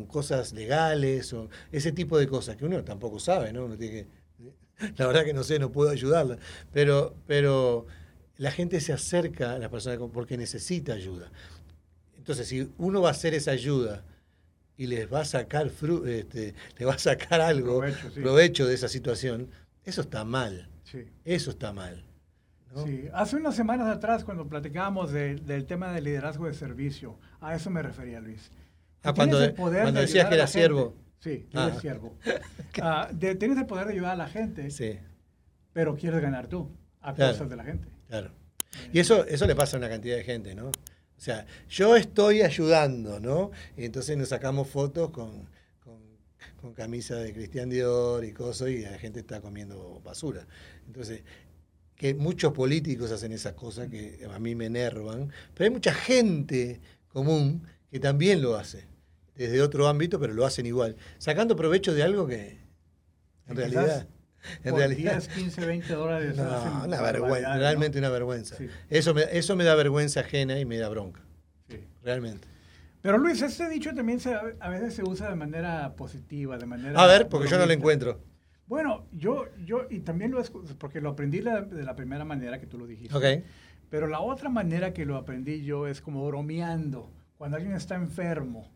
cosas 0.05 0.53
legales 0.53 1.33
o 1.33 1.49
ese 1.71 1.91
tipo 1.93 2.19
de 2.19 2.27
cosas 2.27 2.55
que 2.55 2.65
uno 2.65 2.83
tampoco 2.83 3.17
sabe, 3.17 3.51
¿no? 3.51 3.65
Uno 3.65 3.75
tiene 3.75 4.05
que, 4.37 4.91
la 4.97 5.07
verdad 5.07 5.25
que 5.25 5.33
no 5.33 5.41
sé, 5.41 5.57
no 5.57 5.71
puedo 5.71 5.89
ayudarla, 5.89 6.37
pero, 6.71 7.15
pero 7.25 7.87
la 8.37 8.51
gente 8.51 8.79
se 8.81 8.93
acerca 8.93 9.53
a 9.53 9.57
las 9.57 9.69
personas 9.69 9.97
porque 10.13 10.37
necesita 10.37 10.93
ayuda. 10.93 11.31
Entonces, 12.15 12.47
si 12.47 12.69
uno 12.77 13.01
va 13.01 13.07
a 13.07 13.13
hacer 13.13 13.33
esa 13.33 13.49
ayuda 13.49 14.05
y 14.79 14.87
les 14.87 15.11
va 15.11 15.19
a 15.21 15.25
sacar 15.25 15.69
fru- 15.69 16.07
este, 16.07 16.55
le 16.77 16.85
va 16.85 16.93
a 16.93 16.97
sacar 16.97 17.41
algo, 17.41 17.79
Provecho, 17.79 18.09
sí. 18.11 18.21
provecho 18.21 18.65
de 18.65 18.73
esa 18.75 18.87
situación, 18.87 19.49
eso 19.83 19.99
está 20.01 20.23
mal. 20.23 20.69
Sí. 20.85 21.05
Eso 21.25 21.51
está 21.51 21.73
mal. 21.73 22.05
¿no? 22.73 22.85
Sí. 22.85 23.09
Hace 23.13 23.35
unas 23.35 23.55
semanas 23.57 23.87
atrás, 23.93 24.23
cuando 24.23 24.47
platicábamos 24.47 25.11
de- 25.11 25.35
del 25.35 25.65
tema 25.65 25.91
del 25.91 26.05
liderazgo 26.05 26.47
de 26.47 26.53
servicio, 26.53 27.19
a 27.41 27.55
eso 27.55 27.69
me 27.69 27.81
refería, 27.83 28.21
Luis. 28.21 28.51
Ah, 29.03 29.13
cuando- 29.13 29.37
tienes 29.37 29.49
el 29.49 29.55
poder 29.55 29.81
cuando 29.81 29.99
de 29.99 30.05
decías 30.05 30.29
que 30.29 30.35
era 30.35 30.47
siervo. 30.47 30.95
Sí, 31.19 31.45
que 31.51 31.57
Ah. 31.57 31.67
eres 31.67 31.81
siervo. 31.81 32.17
Ah, 32.81 33.09
de- 33.11 33.35
tienes 33.35 33.57
el 33.57 33.65
poder 33.65 33.85
de 33.87 33.93
ayudar 33.93 34.11
a 34.13 34.15
la 34.15 34.29
gente, 34.29 34.71
Sí, 34.71 34.97
pero 35.73 35.97
quieres 35.97 36.21
ganar 36.21 36.47
tú 36.47 36.71
a 37.01 37.13
Claro. 37.13 37.33
cosas 37.33 37.49
de 37.49 37.55
la 37.57 37.63
gente. 37.65 37.87
claro. 38.07 38.31
Y 38.93 38.99
eso, 38.99 39.25
eso 39.25 39.45
le 39.47 39.55
pasa 39.55 39.75
a 39.75 39.79
una 39.79 39.89
cantidad 39.89 40.15
de 40.15 40.23
gente, 40.23 40.55
¿no? 40.55 40.71
O 41.19 41.21
sea, 41.21 41.45
yo 41.67 41.97
estoy 41.97 42.43
ayudando, 42.43 43.19
¿no? 43.19 43.51
Y 43.75 43.83
entonces 43.83 44.15
nos 44.15 44.29
sacamos 44.29 44.69
fotos 44.69 45.09
con, 45.09 45.49
con, 45.83 45.99
con 46.61 46.73
camisa 46.73 47.17
de 47.17 47.33
Cristian 47.33 47.69
Dior 47.69 48.23
y 48.23 48.31
cosas, 48.31 48.69
y 48.69 48.83
la 48.83 48.97
gente 48.97 49.19
está 49.19 49.41
comiendo 49.41 50.01
basura. 50.01 50.47
Entonces, 50.87 51.23
que 51.97 52.13
muchos 52.13 52.53
políticos 52.53 53.11
hacen 53.11 53.33
esas 53.33 53.53
cosas 53.53 53.89
que 53.89 54.25
a 54.33 54.39
mí 54.39 54.55
me 54.55 54.67
enervan, 54.67 55.29
pero 55.53 55.65
hay 55.65 55.71
mucha 55.71 55.93
gente 55.93 56.79
común 57.09 57.67
que 57.91 57.99
también 57.99 58.41
lo 58.41 58.55
hace, 58.55 58.85
desde 59.35 59.61
otro 59.61 59.89
ámbito, 59.89 60.21
pero 60.21 60.33
lo 60.33 60.45
hacen 60.45 60.65
igual, 60.65 60.95
sacando 61.17 61.57
provecho 61.57 61.93
de 61.93 62.03
algo 62.03 62.25
que, 62.25 62.59
en 63.47 63.57
realidad, 63.57 64.07
en 64.63 64.71
Por 64.71 64.79
realidad, 64.79 65.13
10, 65.13 65.27
15, 65.29 65.65
20 65.65 65.93
dólares. 65.93 66.35
no, 66.37 66.83
una 66.85 67.01
vergüenza, 67.01 67.49
¿no? 67.53 67.59
realmente 67.59 67.99
una 67.99 68.09
vergüenza. 68.09 68.55
Sí. 68.57 68.67
Eso, 68.89 69.13
me, 69.13 69.23
eso 69.31 69.55
me 69.55 69.63
da 69.63 69.75
vergüenza 69.75 70.21
ajena 70.21 70.59
y 70.59 70.65
me 70.65 70.77
da 70.77 70.89
bronca, 70.89 71.21
Sí. 71.69 71.79
realmente. 72.03 72.47
Pero 73.01 73.17
Luis, 73.17 73.41
este 73.41 73.69
dicho 73.69 73.93
también 73.93 74.19
se, 74.19 74.33
a 74.33 74.69
veces 74.69 74.93
se 74.93 75.03
usa 75.03 75.29
de 75.29 75.35
manera 75.35 75.93
positiva, 75.95 76.57
de 76.57 76.65
manera... 76.65 77.01
A 77.01 77.07
ver, 77.07 77.29
porque 77.29 77.47
yo 77.47 77.57
no 77.57 77.65
lo 77.65 77.71
encuentro. 77.71 78.19
Bueno, 78.67 79.07
yo, 79.13 79.45
yo, 79.65 79.87
y 79.89 79.99
también 80.01 80.31
lo 80.31 80.43
porque 80.77 80.99
lo 81.01 81.09
aprendí 81.09 81.41
la- 81.41 81.61
de 81.61 81.83
la 81.83 81.95
primera 81.95 82.23
manera 82.25 82.59
que 82.59 82.67
tú 82.67 82.77
lo 82.77 82.85
dijiste. 82.85 83.15
Ok. 83.15 83.43
Pero 83.89 84.05
la 84.07 84.19
otra 84.19 84.49
manera 84.49 84.93
que 84.93 85.05
lo 85.05 85.15
aprendí 85.15 85.63
yo 85.63 85.87
es 85.87 86.01
como 86.01 86.27
bromeando. 86.27 87.09
Cuando 87.37 87.57
alguien 87.57 87.73
está 87.75 87.95
enfermo. 87.95 88.69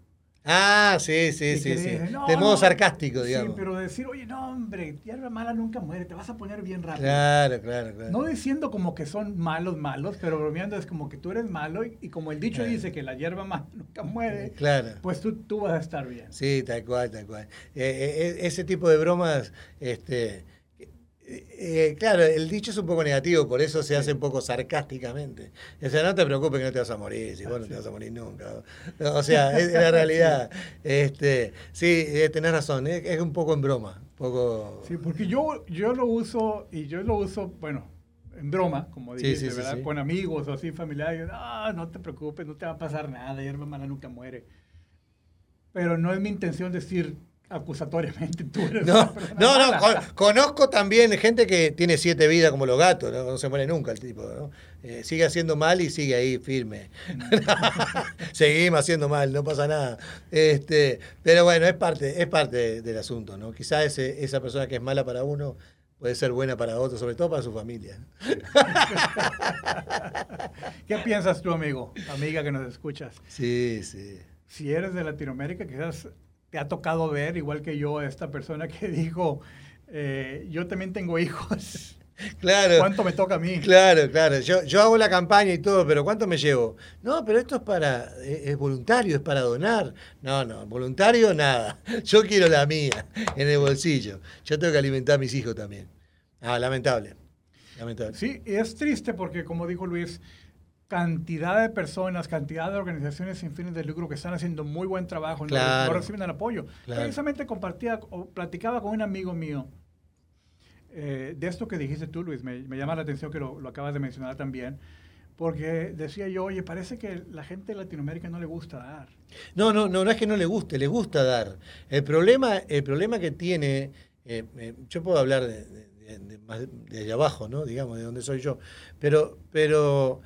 Ah, 0.46 0.98
sí, 1.00 1.32
sí, 1.32 1.56
sí, 1.56 1.58
sí. 1.58 1.70
le 1.70 1.76
dicen, 1.76 2.12
"No, 2.12 2.28
de 2.28 2.36
modo 2.36 2.52
no". 2.52 2.58
sarcástico, 2.58 3.24
digamos. 3.24 3.52
Sí, 3.56 3.56
pero 3.58 3.76
decir, 3.78 4.06
oye, 4.08 4.26
no, 4.26 4.50
hombre, 4.50 4.98
hierba 5.06 5.30
mala 5.30 5.54
nunca 5.54 5.80
muere, 5.80 6.04
te 6.04 6.14
vas 6.16 6.30
a 6.30 6.36
poner 6.36 6.62
bien 6.62 6.84
rápido. 6.84 7.06
Claro, 7.06 7.62
claro, 7.62 7.96
claro. 7.96 8.12
No 8.12 8.24
diciendo 8.26 8.70
como 8.70 8.94
que 8.94 9.06
son 9.06 9.38
malos, 9.38 9.78
malos, 9.78 10.18
pero 10.20 10.38
bromeando 10.38 10.76
es 10.76 10.86
como 10.86 11.08
que 11.08 11.16
tú 11.18 11.32
eres 11.32 11.50
malo 11.50 11.86
y, 11.86 11.98
y 12.02 12.10
como 12.10 12.32
el 12.34 12.40
dicho 12.42 12.58
Claro. 12.58 12.72
dice 12.72 12.92
que 12.92 13.04
la 13.04 13.14
hierba 13.14 13.46
mala 13.46 13.68
nunca 13.74 14.04
muere, 14.04 14.52
Claro. 14.52 14.90
pues 15.02 15.22
tú, 15.22 15.34
tú 15.44 15.62
vas 15.62 15.74
a 15.74 15.80
estar 15.80 16.08
bien. 16.08 16.32
Sí, 16.34 16.62
tal 16.66 16.84
cual, 16.84 17.10
tal 17.10 17.26
cual. 17.26 17.48
Eh, 17.76 18.36
eh, 18.36 18.38
ese 18.42 18.66
tipo 18.66 18.90
de 18.90 18.98
bromas, 18.98 19.54
este, 19.80 20.44
eh, 21.26 21.46
eh, 21.58 21.96
claro, 21.98 22.24
el 22.24 22.50
dicho 22.50 22.72
es 22.72 22.78
un 22.78 22.86
poco 22.86 23.04
negativo, 23.04 23.48
por 23.48 23.62
eso 23.62 23.82
se 23.82 23.96
hace 23.96 24.14
un 24.14 24.20
poco 24.20 24.42
sarcásticamente. 24.42 25.52
O 25.82 25.90
sea, 25.90 26.04
no 26.04 26.14
te 26.14 26.26
preocupes 26.26 26.60
que 26.60 26.66
no 26.66 26.72
te 26.72 26.80
vas 26.80 26.90
a 26.90 26.98
morir, 26.98 27.38
si 27.38 27.46
vos 27.46 27.62
no 27.62 27.68
te 27.68 27.76
vas 27.76 27.86
a 27.86 27.92
morir 27.92 28.12
nunca. 28.12 28.64
O 29.00 29.24
sea, 29.24 29.58
es, 29.58 29.72
la 29.72 29.92
realidad. 29.92 30.50
Este, 30.84 31.54
sí, 31.72 32.06
eh, 32.08 32.30
tenés 32.30 32.52
razón, 32.52 32.88
es, 32.88 33.06
es 33.06 33.22
un 33.22 33.32
poco 33.32 33.54
en 33.54 33.62
broma, 33.62 34.02
poco... 34.18 34.84
Sí, 34.88 34.98
porque 34.98 35.28
yo, 35.28 35.66
yo 35.68 35.94
lo 35.94 36.06
uso 36.06 36.68
y 36.72 36.88
yo 36.88 37.02
lo 37.04 37.16
uso, 37.16 37.48
bueno, 37.60 37.86
en 38.38 38.52
broma, 38.52 38.90
como 38.92 39.16
dijiste, 39.16 39.46
sí, 39.46 39.52
sí, 39.52 39.58
¿verdad? 39.58 39.78
sí. 39.78 39.82
Con 39.82 39.98
amigos 39.98 40.48
o 40.48 40.54
así, 40.54 40.72
familiares. 40.72 41.28
No, 41.28 41.74
no 41.74 41.88
te 41.90 42.00
preocupes, 42.00 42.46
no 42.46 42.56
te 42.56 42.66
va 42.66 42.74
a 42.74 42.78
pasar 42.78 43.10
nada, 43.10 43.42
hierba 43.42 43.66
mala 43.66 43.88
nunca 43.88 44.10
muere. 44.10 44.46
Pero 45.72 45.98
no 45.98 46.14
es 46.14 46.20
mi 46.20 46.30
intención 46.30 46.72
decir 46.72 47.16
acusatoriamente 47.50 48.44
tú 48.52 48.62
eres 48.62 48.86
No, 48.86 49.14
una 49.14 49.36
no, 49.40 49.60
no, 49.60 49.72
mala. 49.80 50.08
conozco 50.16 50.70
también 50.70 51.12
gente 51.18 51.46
que 51.46 51.72
tiene 51.72 51.98
siete 51.98 52.28
vidas 52.28 52.50
como 52.52 52.66
los 52.66 52.80
gatos, 52.80 53.12
no, 53.12 53.24
No 53.24 53.38
se 53.38 53.48
muere 53.50 53.68
nunca 53.68 53.92
el 53.92 54.00
tipo, 54.00 54.24
¿no? 54.24 54.50
Eh, 54.82 55.04
sigue 55.04 55.24
haciendo 55.26 55.56
mal 55.56 55.80
y 55.82 55.90
sigue 55.90 56.16
ahí 56.16 56.40
firme. 56.40 56.90
Seguimos 58.34 58.80
haciendo 58.82 59.08
mal, 59.08 59.32
no 59.32 59.44
pasa 59.44 59.68
nada. 59.68 59.98
Este, 60.32 61.00
pero 61.22 61.44
bueno, 61.46 61.66
es 61.68 61.74
parte, 61.74 62.22
es 62.22 62.28
parte 62.28 62.82
del 62.82 62.98
asunto, 62.98 63.38
¿no? 63.38 63.52
Quizás 63.54 63.86
ese- 63.86 64.24
esa 64.24 64.42
persona 64.42 64.68
que 64.68 64.76
es 64.76 64.82
mala 64.82 65.06
para 65.06 65.24
uno 65.24 65.56
puede 66.00 66.16
ser 66.16 66.32
buena 66.34 66.58
para 66.58 66.80
otro, 66.80 66.98
sobre 66.98 67.16
todo 67.16 67.30
para 67.30 67.42
su 67.44 67.54
familia. 67.54 67.98
¿Qué 70.88 70.98
piensas 71.00 71.42
tú, 71.42 71.52
amigo? 71.52 71.94
Amiga 72.10 72.44
que 72.44 72.52
nos 72.52 72.68
escuchas. 72.68 73.16
Sí, 73.28 73.82
sí. 73.84 74.20
Si 74.48 74.72
eres 74.74 74.94
de 74.94 75.04
Latinoamérica, 75.04 75.66
quizás 75.66 76.08
te 76.54 76.60
ha 76.60 76.68
tocado 76.68 77.10
ver, 77.10 77.36
igual 77.36 77.64
que 77.64 77.80
yo, 77.80 77.98
a 77.98 78.06
esta 78.06 78.30
persona 78.30 78.68
que 78.68 78.88
dijo, 78.88 79.42
eh, 79.88 80.46
yo 80.52 80.68
también 80.68 80.94
tengo 80.94 81.18
hijos. 81.20 81.98
Claro. 82.40 82.78
¿Cuánto 82.78 83.04
me 83.04 83.12
toca 83.12 83.36
a 83.36 83.40
mí? 83.40 83.60
Claro, 83.60 84.10
claro. 84.10 84.40
Yo, 84.40 84.64
yo 84.64 84.84
hago 84.84 84.98
la 85.00 85.10
campaña 85.10 85.52
y 85.52 85.58
todo, 85.58 85.86
pero 85.86 86.04
¿cuánto 86.04 86.28
me 86.28 86.38
llevo? 86.38 86.78
No, 87.02 87.26
pero 87.26 87.40
esto 87.40 87.56
es 87.56 87.62
para, 87.64 88.04
es, 88.24 88.50
es 88.50 88.56
voluntario, 88.56 89.16
es 89.16 89.22
para 89.22 89.42
donar. 89.42 89.96
No, 90.22 90.46
no, 90.46 90.64
voluntario 90.68 91.34
nada. 91.34 91.80
Yo 92.04 92.22
quiero 92.22 92.48
la 92.48 92.68
mía 92.68 93.08
en 93.36 93.48
el 93.50 93.58
bolsillo. 93.58 94.22
Yo 94.46 94.60
tengo 94.60 94.72
que 94.72 94.78
alimentar 94.78 95.16
a 95.16 95.18
mis 95.18 95.34
hijos 95.34 95.56
también. 95.56 95.90
Ah, 96.40 96.60
lamentable. 96.60 97.16
Lamentable. 97.80 98.16
Sí, 98.16 98.44
es 98.46 98.76
triste 98.76 99.16
porque, 99.16 99.44
como 99.44 99.66
dijo 99.66 99.88
Luis, 99.88 100.22
cantidad 100.88 101.62
de 101.62 101.70
personas, 101.70 102.28
cantidad 102.28 102.72
de 102.72 102.78
organizaciones 102.78 103.40
sin 103.40 103.52
fines 103.56 103.74
de 103.74 103.84
lucro 103.84 104.08
que 104.08 104.16
están 104.16 104.34
haciendo 104.34 104.64
muy 104.64 104.86
buen 104.88 105.08
trabajo, 105.08 105.46
Claro. 105.46 105.92
no, 105.92 105.98
reciben 105.98 106.22
el 106.22 106.30
apoyo. 106.30 106.66
Claro. 106.86 107.02
Precisamente 107.02 107.46
compartía 107.48 108.00
o 108.12 108.26
platicaba 108.30 108.82
con 108.82 108.92
un 108.92 109.02
amigo 109.02 109.34
mío 109.34 109.68
eh, 110.92 111.36
de 111.38 111.48
esto 111.48 111.68
que 111.68 111.78
dijiste 111.78 112.08
tú, 112.08 112.24
Luis. 112.24 112.44
Me, 112.44 112.60
me 112.62 112.78
llama 112.78 112.96
la 112.96 113.02
atención 113.02 113.32
que 113.32 113.40
lo, 113.40 113.60
lo 113.60 113.70
acabas 113.70 113.94
de 113.94 114.00
mencionar 114.00 114.36
también, 114.36 114.80
porque 115.36 115.94
decía 115.96 116.28
yo, 116.28 116.44
oye, 116.46 116.62
parece 116.62 117.00
que 117.00 117.24
la 117.32 117.44
gente 117.44 117.74
de 117.74 117.80
Latinoamérica 117.80 118.30
no 118.30 118.40
le 118.40 118.46
gusta 118.46 118.78
dar. 118.78 119.10
No, 119.56 119.74
no, 119.74 119.88
no, 119.90 120.04
no 120.06 120.12
es 120.12 120.18
que 120.18 120.28
no 120.28 120.38
le 120.38 120.46
guste, 120.46 120.78
le 120.78 120.86
gusta 120.88 121.24
dar. 121.24 121.58
El 121.90 122.04
problema, 122.04 122.58
el 122.58 122.84
problema 122.84 123.18
que 123.18 123.32
tiene, 123.32 123.92
eh, 124.26 124.44
eh, 124.58 124.76
yo 124.90 125.02
puedo 125.02 125.18
hablar 125.18 125.42
de, 125.44 125.66
de- 125.66 125.94
de- 126.20 126.68
de 126.90 127.00
allá 127.00 127.14
abajo, 127.16 127.48
¿no? 127.50 127.66
Digamos, 127.66 127.98
de 127.98 128.04
donde 128.04 128.22
soy 128.22 128.40
yo. 128.42 128.60
Pero, 129.00 129.40
pero 129.52 130.22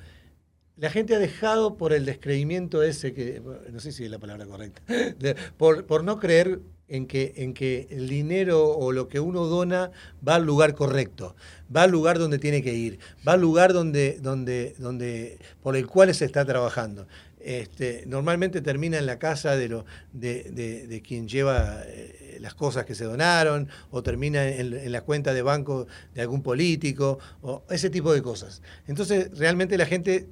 la 0.78 0.90
gente 0.90 1.14
ha 1.14 1.18
dejado 1.18 1.76
por 1.76 1.92
el 1.92 2.04
descreimiento 2.04 2.82
ese 2.82 3.12
que, 3.12 3.42
no 3.70 3.80
sé 3.80 3.92
si 3.92 4.04
es 4.04 4.10
la 4.10 4.18
palabra 4.18 4.46
correcta, 4.46 4.82
por, 5.56 5.84
por 5.86 6.04
no 6.04 6.18
creer 6.18 6.60
en 6.88 7.06
que, 7.06 7.34
en 7.36 7.52
que 7.52 7.86
el 7.90 8.08
dinero 8.08 8.66
o 8.70 8.92
lo 8.92 9.08
que 9.08 9.20
uno 9.20 9.44
dona 9.44 9.90
va 10.26 10.36
al 10.36 10.44
lugar 10.44 10.74
correcto, 10.74 11.36
va 11.74 11.82
al 11.82 11.90
lugar 11.90 12.18
donde 12.18 12.38
tiene 12.38 12.62
que 12.62 12.74
ir, 12.74 12.98
va 13.26 13.32
al 13.34 13.40
lugar 13.40 13.72
donde, 13.72 14.18
donde, 14.20 14.74
donde, 14.78 15.38
por 15.62 15.76
el 15.76 15.86
cual 15.86 16.14
se 16.14 16.24
está 16.24 16.44
trabajando. 16.44 17.06
Este, 17.40 18.04
normalmente 18.06 18.60
termina 18.62 18.98
en 18.98 19.06
la 19.06 19.18
casa 19.18 19.56
de, 19.56 19.68
lo, 19.68 19.84
de- 20.12 20.86
de 20.88 21.02
quien 21.02 21.28
lleva 21.28 21.82
eh, 21.86 22.38
las 22.40 22.54
cosas 22.54 22.84
que 22.84 22.94
se 22.94 23.04
donaron, 23.04 23.68
o 23.90 24.02
termina 24.02 24.48
en, 24.48 24.72
en 24.74 24.92
la 24.92 25.02
cuenta 25.02 25.32
de 25.34 25.42
banco 25.42 25.86
de 26.14 26.20
algún 26.22 26.42
político, 26.42 27.18
o 27.42 27.64
ese 27.70 27.90
tipo 27.90 28.12
de 28.12 28.22
cosas. 28.22 28.62
Entonces, 28.86 29.36
realmente 29.38 29.76
la 29.78 29.86
gente 29.86 30.28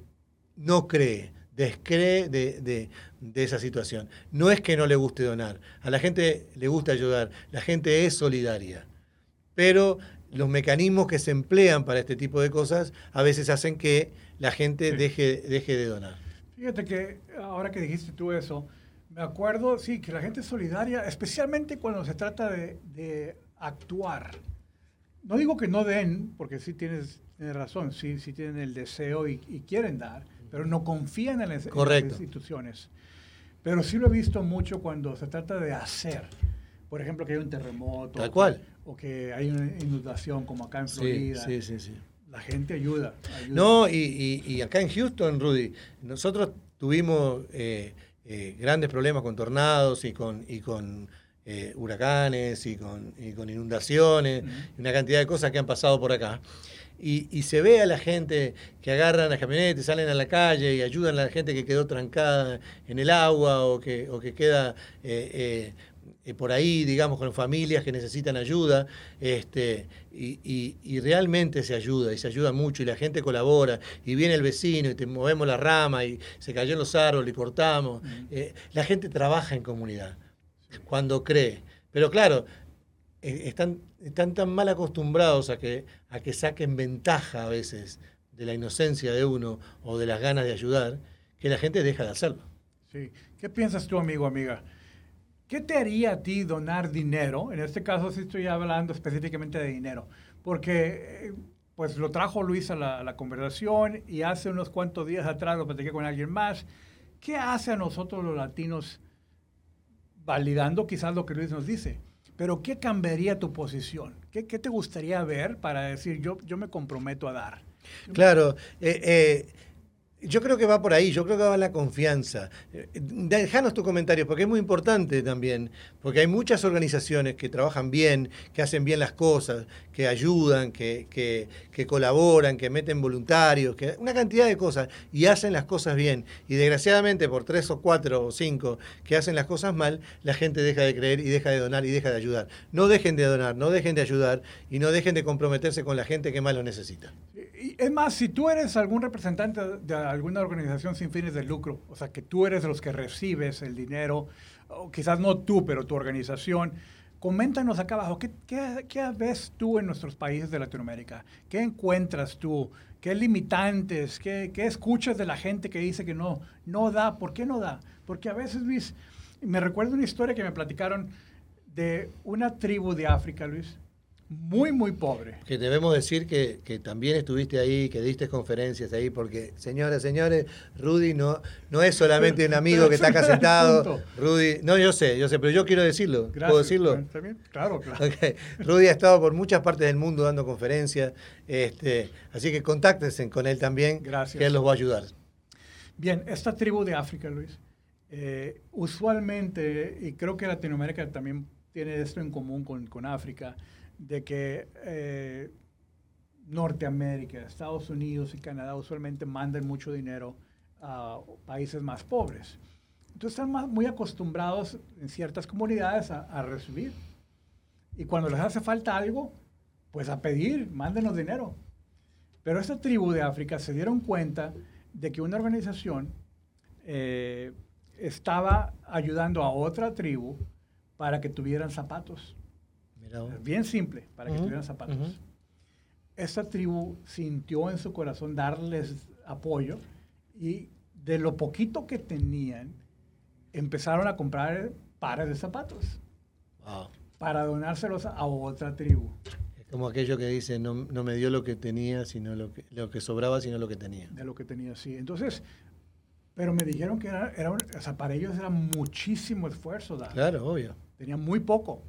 no 0.57 0.87
cree, 0.87 1.31
descree 1.55 2.27
de, 2.29 2.59
de- 2.61 2.89
de 3.21 3.43
esa 3.43 3.57
situación. 3.59 4.09
No 4.31 4.51
es 4.51 4.61
que 4.61 4.75
no 4.77 4.85
le 4.85 4.95
guste 4.95 5.23
donar, 5.23 5.59
a 5.81 5.89
la 5.89 5.97
gente 5.99 6.47
le 6.55 6.67
gusta 6.67 6.91
ayudar, 6.91 7.31
la 7.51 7.61
gente 7.61 8.05
es 8.05 8.15
solidaria, 8.15 8.85
pero 9.55 9.97
los 10.31 10.49
mecanismos 10.49 11.07
que 11.07 11.19
se 11.19 11.31
emplean 11.31 11.85
para 11.85 11.99
este 12.01 12.15
tipo 12.15 12.41
de 12.41 12.49
cosas 12.51 12.93
a 13.13 13.23
veces 13.23 13.49
hacen 13.49 13.77
que 13.77 14.11
la 14.39 14.51
gente 14.51 14.91
Sí. 14.91 14.97
deje, 14.97 15.41
deje 15.41 15.75
de 15.77 15.85
donar. 15.85 16.17
Fíjate 16.57 16.85
que 16.85 17.19
ahora 17.41 17.71
que 17.71 17.79
dijiste 17.79 18.11
tú 18.11 18.31
eso, 18.33 18.67
me 19.09 19.21
acuerdo, 19.23 19.79
sí, 19.79 19.99
que 20.01 20.11
la 20.11 20.21
gente 20.21 20.41
es 20.41 20.45
solidaria, 20.45 21.01
especialmente 21.07 21.77
cuando 21.79 22.03
se 22.05 22.13
trata 22.13 22.51
de, 22.51 22.77
de 22.93 23.35
actuar. 23.57 24.31
No 25.23 25.37
digo 25.37 25.57
que 25.57 25.67
no 25.67 25.83
den, 25.83 26.33
porque 26.37 26.59
sí 26.59 26.73
tienes, 26.73 27.19
tienes 27.37 27.55
razón, 27.55 27.91
sí, 27.93 28.19
sí 28.19 28.33
tienen 28.33 28.57
el 28.59 28.73
deseo 28.73 29.27
y, 29.27 29.41
y 29.47 29.61
quieren 29.61 29.97
dar, 29.97 30.25
pero 30.49 30.65
no 30.65 30.83
confían 30.83 31.41
en 31.41 31.49
las, 31.49 31.65
en 31.67 31.73
las 31.75 32.03
instituciones. 32.03 32.89
Pero 33.63 33.83
sí 33.83 33.97
lo 33.97 34.07
he 34.07 34.09
visto 34.09 34.43
mucho 34.43 34.79
cuando 34.79 35.15
se 35.15 35.27
trata 35.27 35.59
de 35.59 35.73
hacer. 35.73 36.23
Por 36.89 37.01
ejemplo, 37.01 37.25
que 37.25 37.33
hay 37.33 37.39
un 37.39 37.49
terremoto. 37.49 38.19
Tal 38.19 38.31
cual. 38.31 38.61
O 38.85 38.95
que 38.95 39.33
hay 39.33 39.49
una 39.49 39.65
inundación 39.81 40.45
como 40.45 40.63
acá 40.65 40.79
en 40.79 40.87
Sí, 40.87 40.95
Florida. 40.99 41.45
sí, 41.45 41.61
sí, 41.61 41.79
sí. 41.79 41.91
La 42.31 42.39
gente 42.39 42.73
ayuda. 42.75 43.13
ayuda. 43.35 43.55
No, 43.55 43.87
y, 43.89 43.95
y- 43.95 44.43
y 44.53 44.61
acá 44.61 44.79
en 44.79 44.89
Houston, 44.89 45.39
Rudy, 45.39 45.73
nosotros 46.01 46.49
tuvimos 46.77 47.43
eh, 47.51 47.93
eh, 48.25 48.55
grandes 48.59 48.89
problemas 48.89 49.23
con 49.23 49.35
tornados 49.35 50.05
y 50.05 50.13
con, 50.13 50.45
y 50.47 50.59
con 50.61 51.09
eh, 51.45 51.73
huracanes 51.75 52.65
y 52.65 52.75
con, 52.77 53.13
y 53.17 53.31
con 53.33 53.49
inundaciones, 53.49 54.43
Ujú. 54.43 54.51
y 54.77 54.81
una 54.81 54.93
cantidad 54.93 55.19
de 55.19 55.25
cosas 55.27 55.51
que 55.51 55.57
han 55.59 55.65
pasado 55.65 55.99
por 55.99 56.11
acá. 56.11 56.39
Y, 56.99 57.27
y 57.31 57.43
se 57.43 57.61
ve 57.61 57.81
a 57.81 57.85
la 57.85 57.97
gente 57.99 58.55
que 58.81 58.91
agarran 58.91 59.29
las 59.29 59.39
camionetas, 59.39 59.85
salen 59.85 60.09
a 60.09 60.13
la 60.15 60.27
calle 60.27 60.75
y 60.75 60.81
ayudan 60.81 61.17
a 61.19 61.23
la 61.25 61.29
gente 61.29 61.53
que 61.53 61.63
quedó 61.65 61.85
trancada 61.85 62.59
en 62.87 62.99
el 62.99 63.09
agua 63.11 63.65
o 63.65 63.79
que, 63.79 64.09
o 64.09 64.19
que 64.19 64.33
queda 64.33 64.73
eh, 65.03 65.73
eh, 66.25 66.33
por 66.33 66.51
ahí, 66.51 66.83
digamos, 66.85 67.19
con 67.19 67.31
familias 67.33 67.83
que 67.85 67.91
necesitan 67.93 68.35
ayuda, 68.35 68.85
este, 69.21 69.87
y, 70.11 70.39
y- 70.43 70.75
y 70.83 70.99
realmente 70.99 71.63
se 71.63 71.73
ayuda, 71.73 72.13
y 72.13 72.17
se 72.17 72.27
ayuda 72.27 72.51
mucho, 72.51 72.83
y 72.83 72.85
la 72.85 72.95
gente 72.97 73.21
colabora, 73.21 73.79
y 74.05 74.15
viene 74.15 74.33
el 74.33 74.41
vecino, 74.41 74.89
y 74.89 74.95
te 74.95 75.05
movemos 75.05 75.47
la 75.47 75.55
rama, 75.57 76.03
y 76.03 76.19
se 76.39 76.53
cayó 76.53 76.73
en 76.73 76.79
los 76.79 76.95
árboles, 76.95 77.31
y 77.31 77.33
cortamos. 77.35 78.01
Ujú. 78.01 78.09
Eh, 78.31 78.53
la 78.73 78.83
gente 78.83 79.07
trabaja 79.07 79.55
en 79.55 79.63
comunidad, 79.63 80.17
cuando 80.85 81.23
cree. 81.23 81.61
Pero 81.91 82.11
claro, 82.11 82.45
están, 83.27 83.81
están 84.01 84.33
tan 84.33 84.49
mal 84.49 84.69
acostumbrados 84.69 85.49
a 85.49 85.57
que, 85.57 85.85
a 86.09 86.19
que 86.19 86.33
saquen 86.33 86.75
ventaja 86.75 87.45
a 87.45 87.49
veces 87.49 87.99
de 88.31 88.45
la 88.45 88.53
inocencia 88.53 89.11
de 89.11 89.25
uno 89.25 89.59
o 89.83 89.97
de 89.97 90.05
las 90.05 90.21
ganas 90.21 90.45
de 90.45 90.53
ayudar, 90.53 90.99
que 91.39 91.49
la 91.49 91.57
gente 91.57 91.83
deja 91.83 92.03
de 92.03 92.11
hacerlo. 92.11 92.43
Sí. 92.91 93.11
¿Qué 93.37 93.49
piensas 93.49 93.87
tú, 93.87 93.97
amigo, 93.97 94.25
amiga? 94.25 94.63
¿Qué 95.47 95.61
te 95.61 95.77
haría 95.77 96.11
a 96.13 96.23
ti 96.23 96.43
donar 96.43 96.91
dinero? 96.91 97.51
En 97.51 97.59
este 97.59 97.83
caso 97.83 98.11
sí 98.11 98.21
estoy 98.21 98.47
hablando 98.47 98.93
específicamente 98.93 99.57
de 99.57 99.67
dinero, 99.67 100.07
porque 100.43 101.27
eh, 101.27 101.33
pues 101.75 101.97
lo 101.97 102.11
trajo 102.11 102.43
Luis 102.43 102.69
a 102.71 102.75
la, 102.75 102.99
a 102.99 103.03
la 103.03 103.15
conversación 103.15 104.03
y 104.07 104.21
hace 104.21 104.49
unos 104.49 104.69
cuantos 104.69 105.07
días 105.07 105.25
atrás 105.25 105.57
lo 105.57 105.65
platiqué 105.65 105.91
con 105.91 106.05
alguien 106.05 106.29
más. 106.29 106.65
¿Qué 107.19 107.37
hace 107.37 107.71
a 107.71 107.77
nosotros 107.77 108.23
los 108.23 108.35
latinos 108.35 109.01
validando 110.23 110.85
quizás 110.85 111.15
lo 111.15 111.25
que 111.25 111.33
Luis 111.33 111.51
nos 111.51 111.65
dice? 111.65 112.06
Pero 112.37 112.61
¿qué 112.61 112.79
cambiaría 112.79 113.39
tu 113.39 113.51
posición? 113.51 114.15
¿Qué, 114.31 114.45
qué 114.47 114.59
te 114.59 114.69
gustaría 114.69 115.23
ver 115.23 115.57
para 115.57 115.81
decir 115.83 116.21
yo, 116.21 116.37
yo 116.45 116.55
me 116.55 116.69
comprometo 116.69 117.27
a 117.27 117.33
dar? 117.33 117.63
Claro, 118.13 118.55
eh, 118.79 119.01
eh, 119.03 119.53
yo 120.21 120.41
creo 120.41 120.57
que 120.57 120.65
va 120.65 120.81
por 120.81 120.93
ahí, 120.93 121.11
yo 121.11 121.23
creo 121.25 121.37
que 121.37 121.43
va 121.43 121.57
la 121.57 121.71
confianza. 121.71 122.49
Dejanos 122.93 123.73
tu 123.75 123.83
comentario, 123.83 124.25
porque 124.25 124.43
es 124.43 124.49
muy 124.49 124.59
importante 124.59 125.21
también, 125.21 125.69
porque 126.01 126.21
hay 126.21 126.27
muchas 126.27 126.63
organizaciones 126.65 127.35
que 127.35 127.49
trabajan 127.49 127.91
bien, 127.91 128.29
que 128.53 128.63
hacen 128.63 128.83
bien 128.83 128.99
las 128.99 129.11
cosas, 129.11 129.67
que 129.93 130.07
ayudan, 130.07 130.71
que, 130.71 131.05
que- 131.09 131.47
que 131.71 131.85
colaboran, 131.85 132.57
que 132.57 132.69
meten 132.71 132.99
voluntarios, 133.01 133.75
que 133.75 133.95
una 133.99 134.13
cantidad 134.15 134.47
de 134.47 134.57
cosas, 134.57 134.89
y 135.13 135.27
hacen 135.27 135.53
las 135.53 135.65
cosas 135.65 135.95
bien. 135.95 136.25
Y 136.47 136.55
desgraciadamente 136.55 137.29
por 137.29 137.43
tres 137.43 137.69
o 137.69 137.81
cuatro 137.81 138.25
o 138.25 138.31
cinco 138.31 138.79
que 139.03 139.15
hacen 139.15 139.35
las 139.35 139.45
cosas 139.45 139.75
mal, 139.75 140.01
la 140.23 140.33
gente 140.33 140.61
deja 140.61 140.81
de 140.81 140.95
creer 140.95 141.19
y 141.19 141.25
deja 141.29 141.51
de 141.51 141.59
donar 141.59 141.85
y 141.85 141.91
deja 141.91 142.09
de 142.09 142.17
ayudar. 142.17 142.47
No 142.71 142.87
dejen 142.87 143.15
de 143.15 143.23
donar, 143.25 143.55
no 143.55 143.69
dejen 143.69 143.93
de 143.95 144.01
ayudar 144.01 144.41
y 144.71 144.79
no 144.79 144.91
dejen 144.91 145.13
de 145.13 145.23
comprometerse 145.23 145.83
con 145.83 145.95
la 145.95 146.03
gente 146.05 146.33
que 146.33 146.41
más 146.41 146.55
lo 146.55 146.63
necesita. 146.63 147.13
Y 147.59 147.75
es 147.79 147.91
más, 147.91 148.13
si 148.13 148.29
tú 148.29 148.49
eres 148.49 148.77
algún 148.77 149.01
representante 149.01 149.79
de 149.79 149.95
alguna 149.95 150.41
organización 150.41 150.95
sin 150.95 151.09
fines 151.09 151.33
de 151.33 151.43
lucro, 151.43 151.81
o 151.89 151.95
sea, 151.95 152.11
que 152.11 152.21
tú 152.21 152.45
eres 152.45 152.63
los 152.63 152.81
que 152.81 152.91
recibes 152.91 153.63
el 153.63 153.73
dinero, 153.73 154.27
o 154.67 154.91
quizás 154.91 155.19
no 155.19 155.39
tú, 155.39 155.65
pero 155.65 155.87
tu 155.87 155.95
organización, 155.95 156.73
coméntanos 157.19 157.79
acá 157.79 157.95
abajo, 157.95 158.19
¿qué, 158.19 158.29
qué, 158.45 158.85
qué 158.87 159.11
ves 159.15 159.53
tú 159.57 159.79
en 159.79 159.87
nuestros 159.87 160.15
países 160.15 160.51
de 160.51 160.59
Latinoamérica? 160.59 161.25
¿Qué 161.49 161.59
encuentras 161.59 162.37
tú? 162.37 162.69
¿Qué 163.01 163.15
limitantes? 163.15 164.19
¿Qué, 164.19 164.51
qué 164.53 164.67
escuchas 164.67 165.17
de 165.17 165.25
la 165.25 165.35
gente 165.35 165.71
que 165.71 165.79
dice 165.79 166.05
que 166.05 166.13
no, 166.13 166.41
no 166.67 166.91
da? 166.91 167.17
¿Por 167.17 167.33
qué 167.33 167.47
no 167.47 167.59
da? 167.59 167.79
Porque 168.05 168.29
a 168.29 168.33
veces, 168.33 168.61
Luis, 168.61 168.93
me 169.41 169.59
recuerdo 169.59 169.95
una 169.95 170.03
historia 170.03 170.35
que 170.35 170.43
me 170.43 170.51
platicaron 170.51 171.09
de 171.73 172.11
una 172.23 172.59
tribu 172.59 172.93
de 172.93 173.07
África, 173.07 173.47
Luis, 173.47 173.79
muy, 174.29 174.73
muy 174.73 174.91
pobre. 174.91 175.39
Que 175.45 175.57
debemos 175.57 175.93
decir 175.93 176.27
que, 176.27 176.59
que, 176.63 176.79
también 176.79 177.15
estuviste 177.15 177.59
ahí, 177.59 177.87
que 177.87 178.01
diste 178.01 178.27
conferencias 178.27 178.91
ahí, 178.91 179.09
porque, 179.09 179.53
señoras, 179.55 180.01
señores, 180.01 180.45
Rudy 180.77 181.13
no, 181.13 181.41
no 181.69 181.81
es 181.81 181.95
solamente 181.95 182.45
un 182.45 182.53
amigo 182.53 182.89
que 182.89 182.95
está 182.95 183.07
acá 183.07 183.23
sentado. 183.23 184.01
Rudy, 184.17 184.59
no, 184.63 184.77
yo 184.77 184.91
sé, 184.91 185.17
yo 185.17 185.29
sé, 185.29 185.39
pero 185.39 185.51
yo 185.51 185.65
quiero 185.65 185.81
decirlo. 185.81 186.31
¿Puedo 186.31 186.57
decirlo? 186.57 187.05
Claro, 187.51 187.79
claro. 187.79 188.05
Rudy 188.59 188.87
ha 188.87 188.91
estado 188.91 189.21
por 189.21 189.33
muchas 189.33 189.61
partes 189.61 189.87
del 189.87 189.95
mundo 189.95 190.23
dando 190.23 190.45
conferencias, 190.45 191.13
este, 191.47 192.09
así 192.33 192.51
que 192.51 192.61
contáctense 192.61 193.29
con 193.29 193.47
él 193.47 193.59
también, 193.59 194.03
Gracias. 194.03 194.39
que 194.39 194.45
él 194.45 194.53
los 194.53 194.65
va 194.65 194.71
a 194.71 194.73
ayudar. 194.73 195.03
Bien, 195.95 196.23
esta 196.27 196.55
tribu 196.55 196.83
de 196.83 196.93
África, 196.93 197.29
Luis, 197.29 197.57
eh, 198.11 198.61
usualmente, 198.71 199.97
y 200.01 200.13
creo 200.13 200.35
que 200.35 200.47
Latinoamérica 200.47 201.09
también 201.09 201.47
tiene 201.71 202.01
esto 202.01 202.19
en 202.19 202.29
común 202.29 202.63
con, 202.63 202.87
con 202.87 203.05
África, 203.05 203.55
de 203.97 204.23
que 204.23 204.69
eh, 204.83 205.51
Norteamérica, 206.45 207.41
Estados 207.41 207.89
Unidos 207.89 208.33
y 208.33 208.39
Canadá 208.39 208.75
usualmente 208.75 209.25
mandan 209.25 209.67
mucho 209.67 209.91
dinero 209.91 210.35
a 210.79 211.19
países 211.45 211.81
más 211.81 212.03
pobres. 212.03 212.59
Entonces 213.13 213.39
están 213.39 213.51
muy 213.71 213.85
acostumbrados 213.85 214.79
en 215.01 215.09
ciertas 215.09 215.47
comunidades 215.47 216.11
a, 216.11 216.21
a, 216.21 216.43
recibir. 216.43 216.93
Y 217.97 218.05
cuando 218.05 218.29
les 218.29 218.39
hace 218.39 218.61
falta 218.61 218.95
algo, 218.95 219.33
pues 219.91 220.07
a 220.09 220.21
pedir, 220.21 220.69
mándenos 220.69 221.15
dinero. 221.15 221.55
Pero 222.43 222.61
esta 222.61 222.79
tribu 222.79 223.11
de 223.11 223.23
África 223.23 223.59
se 223.59 223.73
dieron 223.73 223.99
cuenta 223.99 224.53
de 224.93 225.11
que 225.11 225.21
una 225.21 225.35
organización 225.35 226.13
eh, 226.85 227.51
estaba 227.97 228.73
ayudando 228.85 229.43
a 229.43 229.51
otra 229.51 229.93
tribu 229.93 230.37
para 230.95 231.19
que 231.19 231.27
tuvieran 231.27 231.71
zapatos. 231.71 232.36
Bien 233.41 233.63
simple, 233.63 234.07
para 234.15 234.31
que 234.31 234.37
tuvieran 234.37 234.63
zapatos. 234.63 234.97
Uh 234.97 235.01
-huh. 235.01 235.15
Esta 236.15 236.49
tribu 236.49 236.97
sintió 237.05 237.69
en 237.69 237.77
su 237.77 237.93
corazón 237.93 238.35
darles 238.35 239.07
apoyo 239.25 239.79
y 240.39 240.69
de 240.93 241.19
lo 241.19 241.37
poquito 241.37 241.87
que 241.87 241.99
tenían, 241.99 242.73
empezaron 243.53 244.07
a 244.07 244.15
comprar 244.15 244.71
pares 244.99 245.27
de 245.27 245.35
zapatos 245.35 245.99
wow. 246.65 246.89
para 247.17 247.45
donárselos 247.45 248.05
a 248.05 248.25
otra 248.25 248.75
tribu. 248.75 249.11
Es 249.55 249.65
como 249.67 249.87
aquello 249.87 250.17
que 250.17 250.27
dice, 250.27 250.59
no, 250.59 250.73
no, 250.73 251.03
me 251.03 251.15
dio 251.15 251.29
lo 251.29 251.43
que 251.43 251.55
tenía, 251.55 252.05
sino 252.05 252.35
lo 252.35 252.51
que, 252.51 252.65
lo 252.71 252.89
que 252.89 252.99
sobraba, 252.99 253.39
sino 253.39 253.57
lo 253.57 253.67
que 253.67 253.75
tenía. 253.75 254.09
De 254.09 254.23
lo 254.23 254.35
que 254.35 254.43
tenía, 254.43 254.75
sí. 254.75 254.97
Entonces, 254.97 255.43
pero 256.33 256.53
me 256.53 256.63
dijeron 256.63 256.99
que 256.99 257.07
era, 257.07 257.31
era, 257.35 257.51
o 257.51 257.81
sea, 257.81 257.95
para 257.95 258.13
ellos 258.13 258.37
era 258.37 258.49
muchísimo 258.49 259.47
esfuerzo. 259.47 259.97
Dar. 259.97 260.11
Claro, 260.13 260.45
obvio. 260.45 260.75
Tenían 260.97 261.19
muy 261.19 261.39
poco 261.39 261.83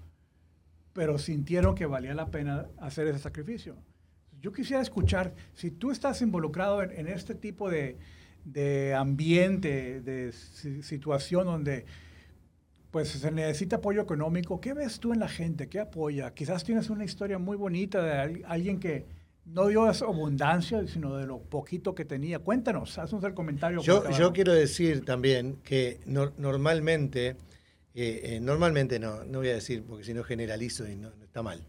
pero 0.93 1.19
sintieron 1.19 1.75
que 1.75 1.87
valía 1.87 2.15
la 2.15 2.31
pena 2.31 2.67
hacer 2.79 3.07
ese 3.09 3.19
sacrificio. 3.19 3.77
Yo 4.41 4.53
quisiera 4.53 4.83
escuchar, 4.83 5.35
si 5.55 5.71
tú 5.71 5.91
estás 5.91 6.23
involucrado 6.23 6.83
en, 6.83 6.93
en 6.93 7.09
este 7.09 7.35
tipo 7.35 7.69
de, 7.71 7.97
de, 8.45 8.95
ambiente, 8.95 10.01
de 10.01 10.33
situación 10.83 11.45
donde 11.45 11.85
pues 12.91 13.09
se 13.09 13.31
necesita 13.31 13.77
apoyo 13.77 14.01
económico, 14.01 14.61
¿qué 14.61 14.73
ves 14.73 14.99
tú 14.99 15.13
en 15.13 15.21
la 15.21 15.29
gente? 15.29 15.69
¿Qué 15.69 15.79
apoya? 15.79 16.33
Quizás 16.33 16.65
tienes 16.65 16.89
una 16.89 17.05
historia 17.05 17.39
muy 17.39 17.57
bonita 17.57 18.03
de 18.03 18.45
alguien 18.47 18.81
que 18.81 19.07
no 19.45 19.67
dio 19.69 19.85
abundancia, 19.85 20.87
sino 20.87 21.17
de 21.17 21.27
lo 21.27 21.39
poquito 21.39 21.95
que 21.95 22.05
tenía. 22.05 22.39
Cuéntanos, 22.39 22.99
haznos 22.99 23.23
el 23.25 23.35
comentario. 23.35 23.81
Yo, 23.83 24.11
yo 24.11 24.33
quiero 24.33 24.53
decir 24.53 25.05
también 25.05 25.59
que 25.65 26.01
no, 26.07 26.33
normalmente 26.39 27.37
eh, 28.01 28.37
eh, 28.37 28.41
normalmente 28.41 29.01
no, 29.01 29.25
no 29.25 29.39
voy 29.39 29.49
a 29.49 29.55
decir, 29.55 29.83
porque 29.83 30.05
si 30.05 30.15
no 30.15 30.23
generalizo 30.23 30.87
y 30.87 30.95
no, 30.95 31.09
está 31.25 31.43
mal. 31.43 31.65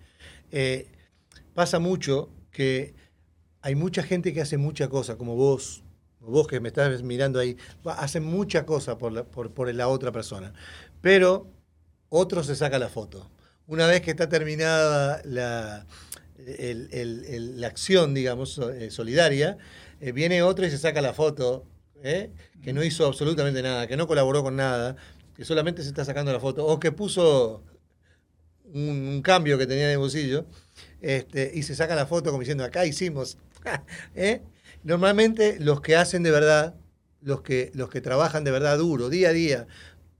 Eh, 0.51 0.85
pasa 1.55 1.79
mucho 1.79 2.29
que 2.51 2.93
hay 3.63 3.73
mucha 3.73 4.03
gente 4.03 4.31
que 4.31 4.39
hace 4.39 4.59
mucha 4.59 4.89
cosa, 4.89 5.17
como 5.17 5.35
vos, 5.35 5.83
vos 6.19 6.45
que 6.45 6.59
me 6.59 6.67
estás 6.67 7.01
mirando 7.01 7.39
ahí, 7.39 7.57
hacen 7.83 8.23
mucha 8.23 8.67
cosa 8.67 8.99
por 8.99 9.11
la, 9.11 9.23
por, 9.23 9.73
la 9.73 9.87
otra 9.87 10.11
persona, 10.11 10.53
pero 11.01 11.47
otro 12.09 12.43
se 12.43 12.55
saca 12.55 12.77
la 12.77 12.89
foto. 12.89 13.27
Una 13.65 13.87
vez 13.87 14.01
que 14.01 14.11
está 14.11 14.29
terminada 14.29 15.23
la, 15.25 15.87
la 16.37 17.67
acción, 17.67 18.13
digamos, 18.13 18.61
solidaria, 18.91 19.57
viene 20.13 20.43
otro 20.43 20.63
y 20.63 20.69
se 20.69 20.77
saca 20.77 21.01
la 21.01 21.13
foto, 21.13 21.65
que 22.03 22.71
no 22.71 22.83
hizo 22.83 23.07
absolutamente 23.07 23.63
nada, 23.63 23.87
que 23.87 23.97
no 23.97 24.05
colaboró 24.05 24.43
con 24.43 24.55
nada, 24.55 24.95
que 25.39 25.45
solamente 25.45 25.83
se 25.83 25.87
está 25.87 26.03
sacando 26.03 26.33
la 26.33 26.39
foto, 26.41 26.65
o 26.65 26.81
que 26.81 26.91
puso 26.91 27.63
un, 28.73 28.89
un 28.89 29.21
cambio 29.21 29.57
que 29.57 29.65
tenía 29.65 29.85
en 29.85 29.91
el 29.91 29.97
bolsillo, 29.97 30.45
este, 30.99 31.49
y 31.53 31.63
se 31.63 31.75
saca 31.75 31.95
la 31.95 32.05
foto 32.05 32.31
como 32.31 32.41
diciendo, 32.41 32.65
acá 32.65 32.85
hicimos. 32.85 33.37
¿Eh? 34.15 34.41
Normalmente 34.83 35.57
los 35.61 35.79
que 35.79 35.95
hacen 35.95 36.23
de 36.23 36.31
verdad, 36.31 36.75
los 37.21 37.41
que, 37.41 37.71
los 37.73 37.89
que 37.89 38.01
trabajan 38.01 38.43
de 38.43 38.51
verdad 38.51 38.77
duro, 38.79 39.07
día 39.07 39.29
a 39.29 39.31
día, 39.31 39.67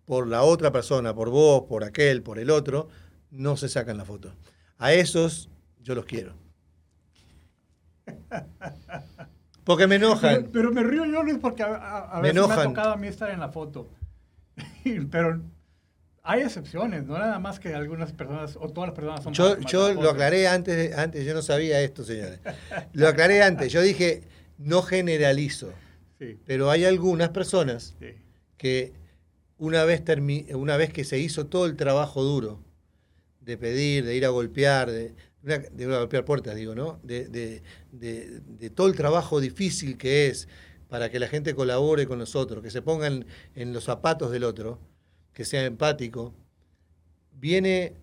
por 0.06 0.26
la 0.26 0.44
otra 0.44 0.72
persona, 0.72 1.14
por 1.14 1.30
vos, 1.32 1.64
por 1.68 1.84
aquel, 1.84 2.24
por 2.24 2.40
el 2.40 2.50
otro, 2.50 2.88
no 3.30 3.58
se 3.58 3.68
sacan 3.68 3.98
la 3.98 4.06
foto. 4.06 4.34
A 4.78 4.94
esos 4.94 5.50
yo 5.82 5.96
los 5.96 6.06
quiero. 6.06 6.34
Porque 9.66 9.86
me 9.86 9.96
enojan. 9.96 10.36
Pero, 10.36 10.52
pero 10.54 10.72
me 10.72 10.82
río 10.82 11.04
yo, 11.04 11.24
Luis, 11.24 11.40
porque 11.42 11.62
a, 11.62 11.76
a, 11.76 12.20
a 12.20 12.22
veces 12.22 12.42
me, 12.42 12.48
me 12.48 12.54
ha 12.54 12.64
tocado 12.64 12.94
a 12.94 12.96
mí 12.96 13.08
estar 13.08 13.30
en 13.32 13.42
la 13.42 13.50
foto. 13.50 13.99
pero 15.12 15.42
hay 16.24 16.42
excepciones, 16.42 17.06
no 17.06 17.18
nada 17.18 17.40
más 17.40 17.60
que 17.60 17.74
algunas 17.74 18.14
personas 18.14 18.56
o 18.60 18.70
todas 18.70 18.90
las 18.90 18.96
personas 18.96 19.24
son. 19.24 19.34
Yo, 19.34 19.58
yo 19.62 19.94
lo 19.94 20.10
aclaré 20.12 20.48
antes, 20.48 20.96
antes, 20.98 21.26
yo 21.26 21.34
no 21.34 21.42
sabía 21.42 21.82
esto, 21.82 22.04
señores. 22.04 22.40
lo 22.94 23.08
aclaré 23.08 23.42
antes. 23.42 23.72
Yo 23.72 23.82
dije, 23.82 24.24
no 24.58 24.82
generalizo. 24.82 25.74
Sí. 26.20 26.38
Pero 26.46 26.70
hay 26.70 26.86
algunas 26.86 27.30
personas 27.30 27.96
Sí. 28.00 28.08
que 28.58 28.94
una 29.58 29.84
vez, 29.86 30.04
termi- 30.04 30.54
una 30.54 30.78
vez 30.78 30.92
que 30.94 31.04
se 31.04 31.18
hizo 31.20 31.48
todo 31.48 31.66
el 31.66 31.76
trabajo 31.76 32.24
duro 32.24 32.64
de 33.42 33.58
pedir, 33.58 34.06
de 34.06 34.16
ir 34.16 34.26
a 34.26 34.30
golpear, 34.30 34.92
de, 34.92 35.16
una- 35.44 35.58
de 35.60 35.84
ir 35.84 35.90
a 35.92 36.00
golpear 36.00 36.26
puertas, 36.26 36.56
digo, 36.56 36.76
¿no? 36.76 37.00
De, 37.04 37.28
de- 37.28 37.64
de- 37.92 38.42
de 38.42 38.70
todo 38.70 38.88
el 38.88 38.96
trabajo 38.96 39.40
difícil 39.40 39.98
que 39.98 40.28
es 40.28 40.48
para 40.90 41.10
que 41.10 41.20
la 41.20 41.28
gente 41.28 41.56
colabore 41.56 42.08
con 42.08 42.20
nosotros, 42.20 42.64
que 42.64 42.72
se 42.72 42.82
pongan 42.82 43.26
en 43.56 43.74
los 43.74 43.86
zapatos 43.86 44.32
del 44.32 44.44
otro, 44.44 44.80
que 45.34 45.46
sea 45.46 45.66
empático, 45.66 46.34
viene 47.32 47.96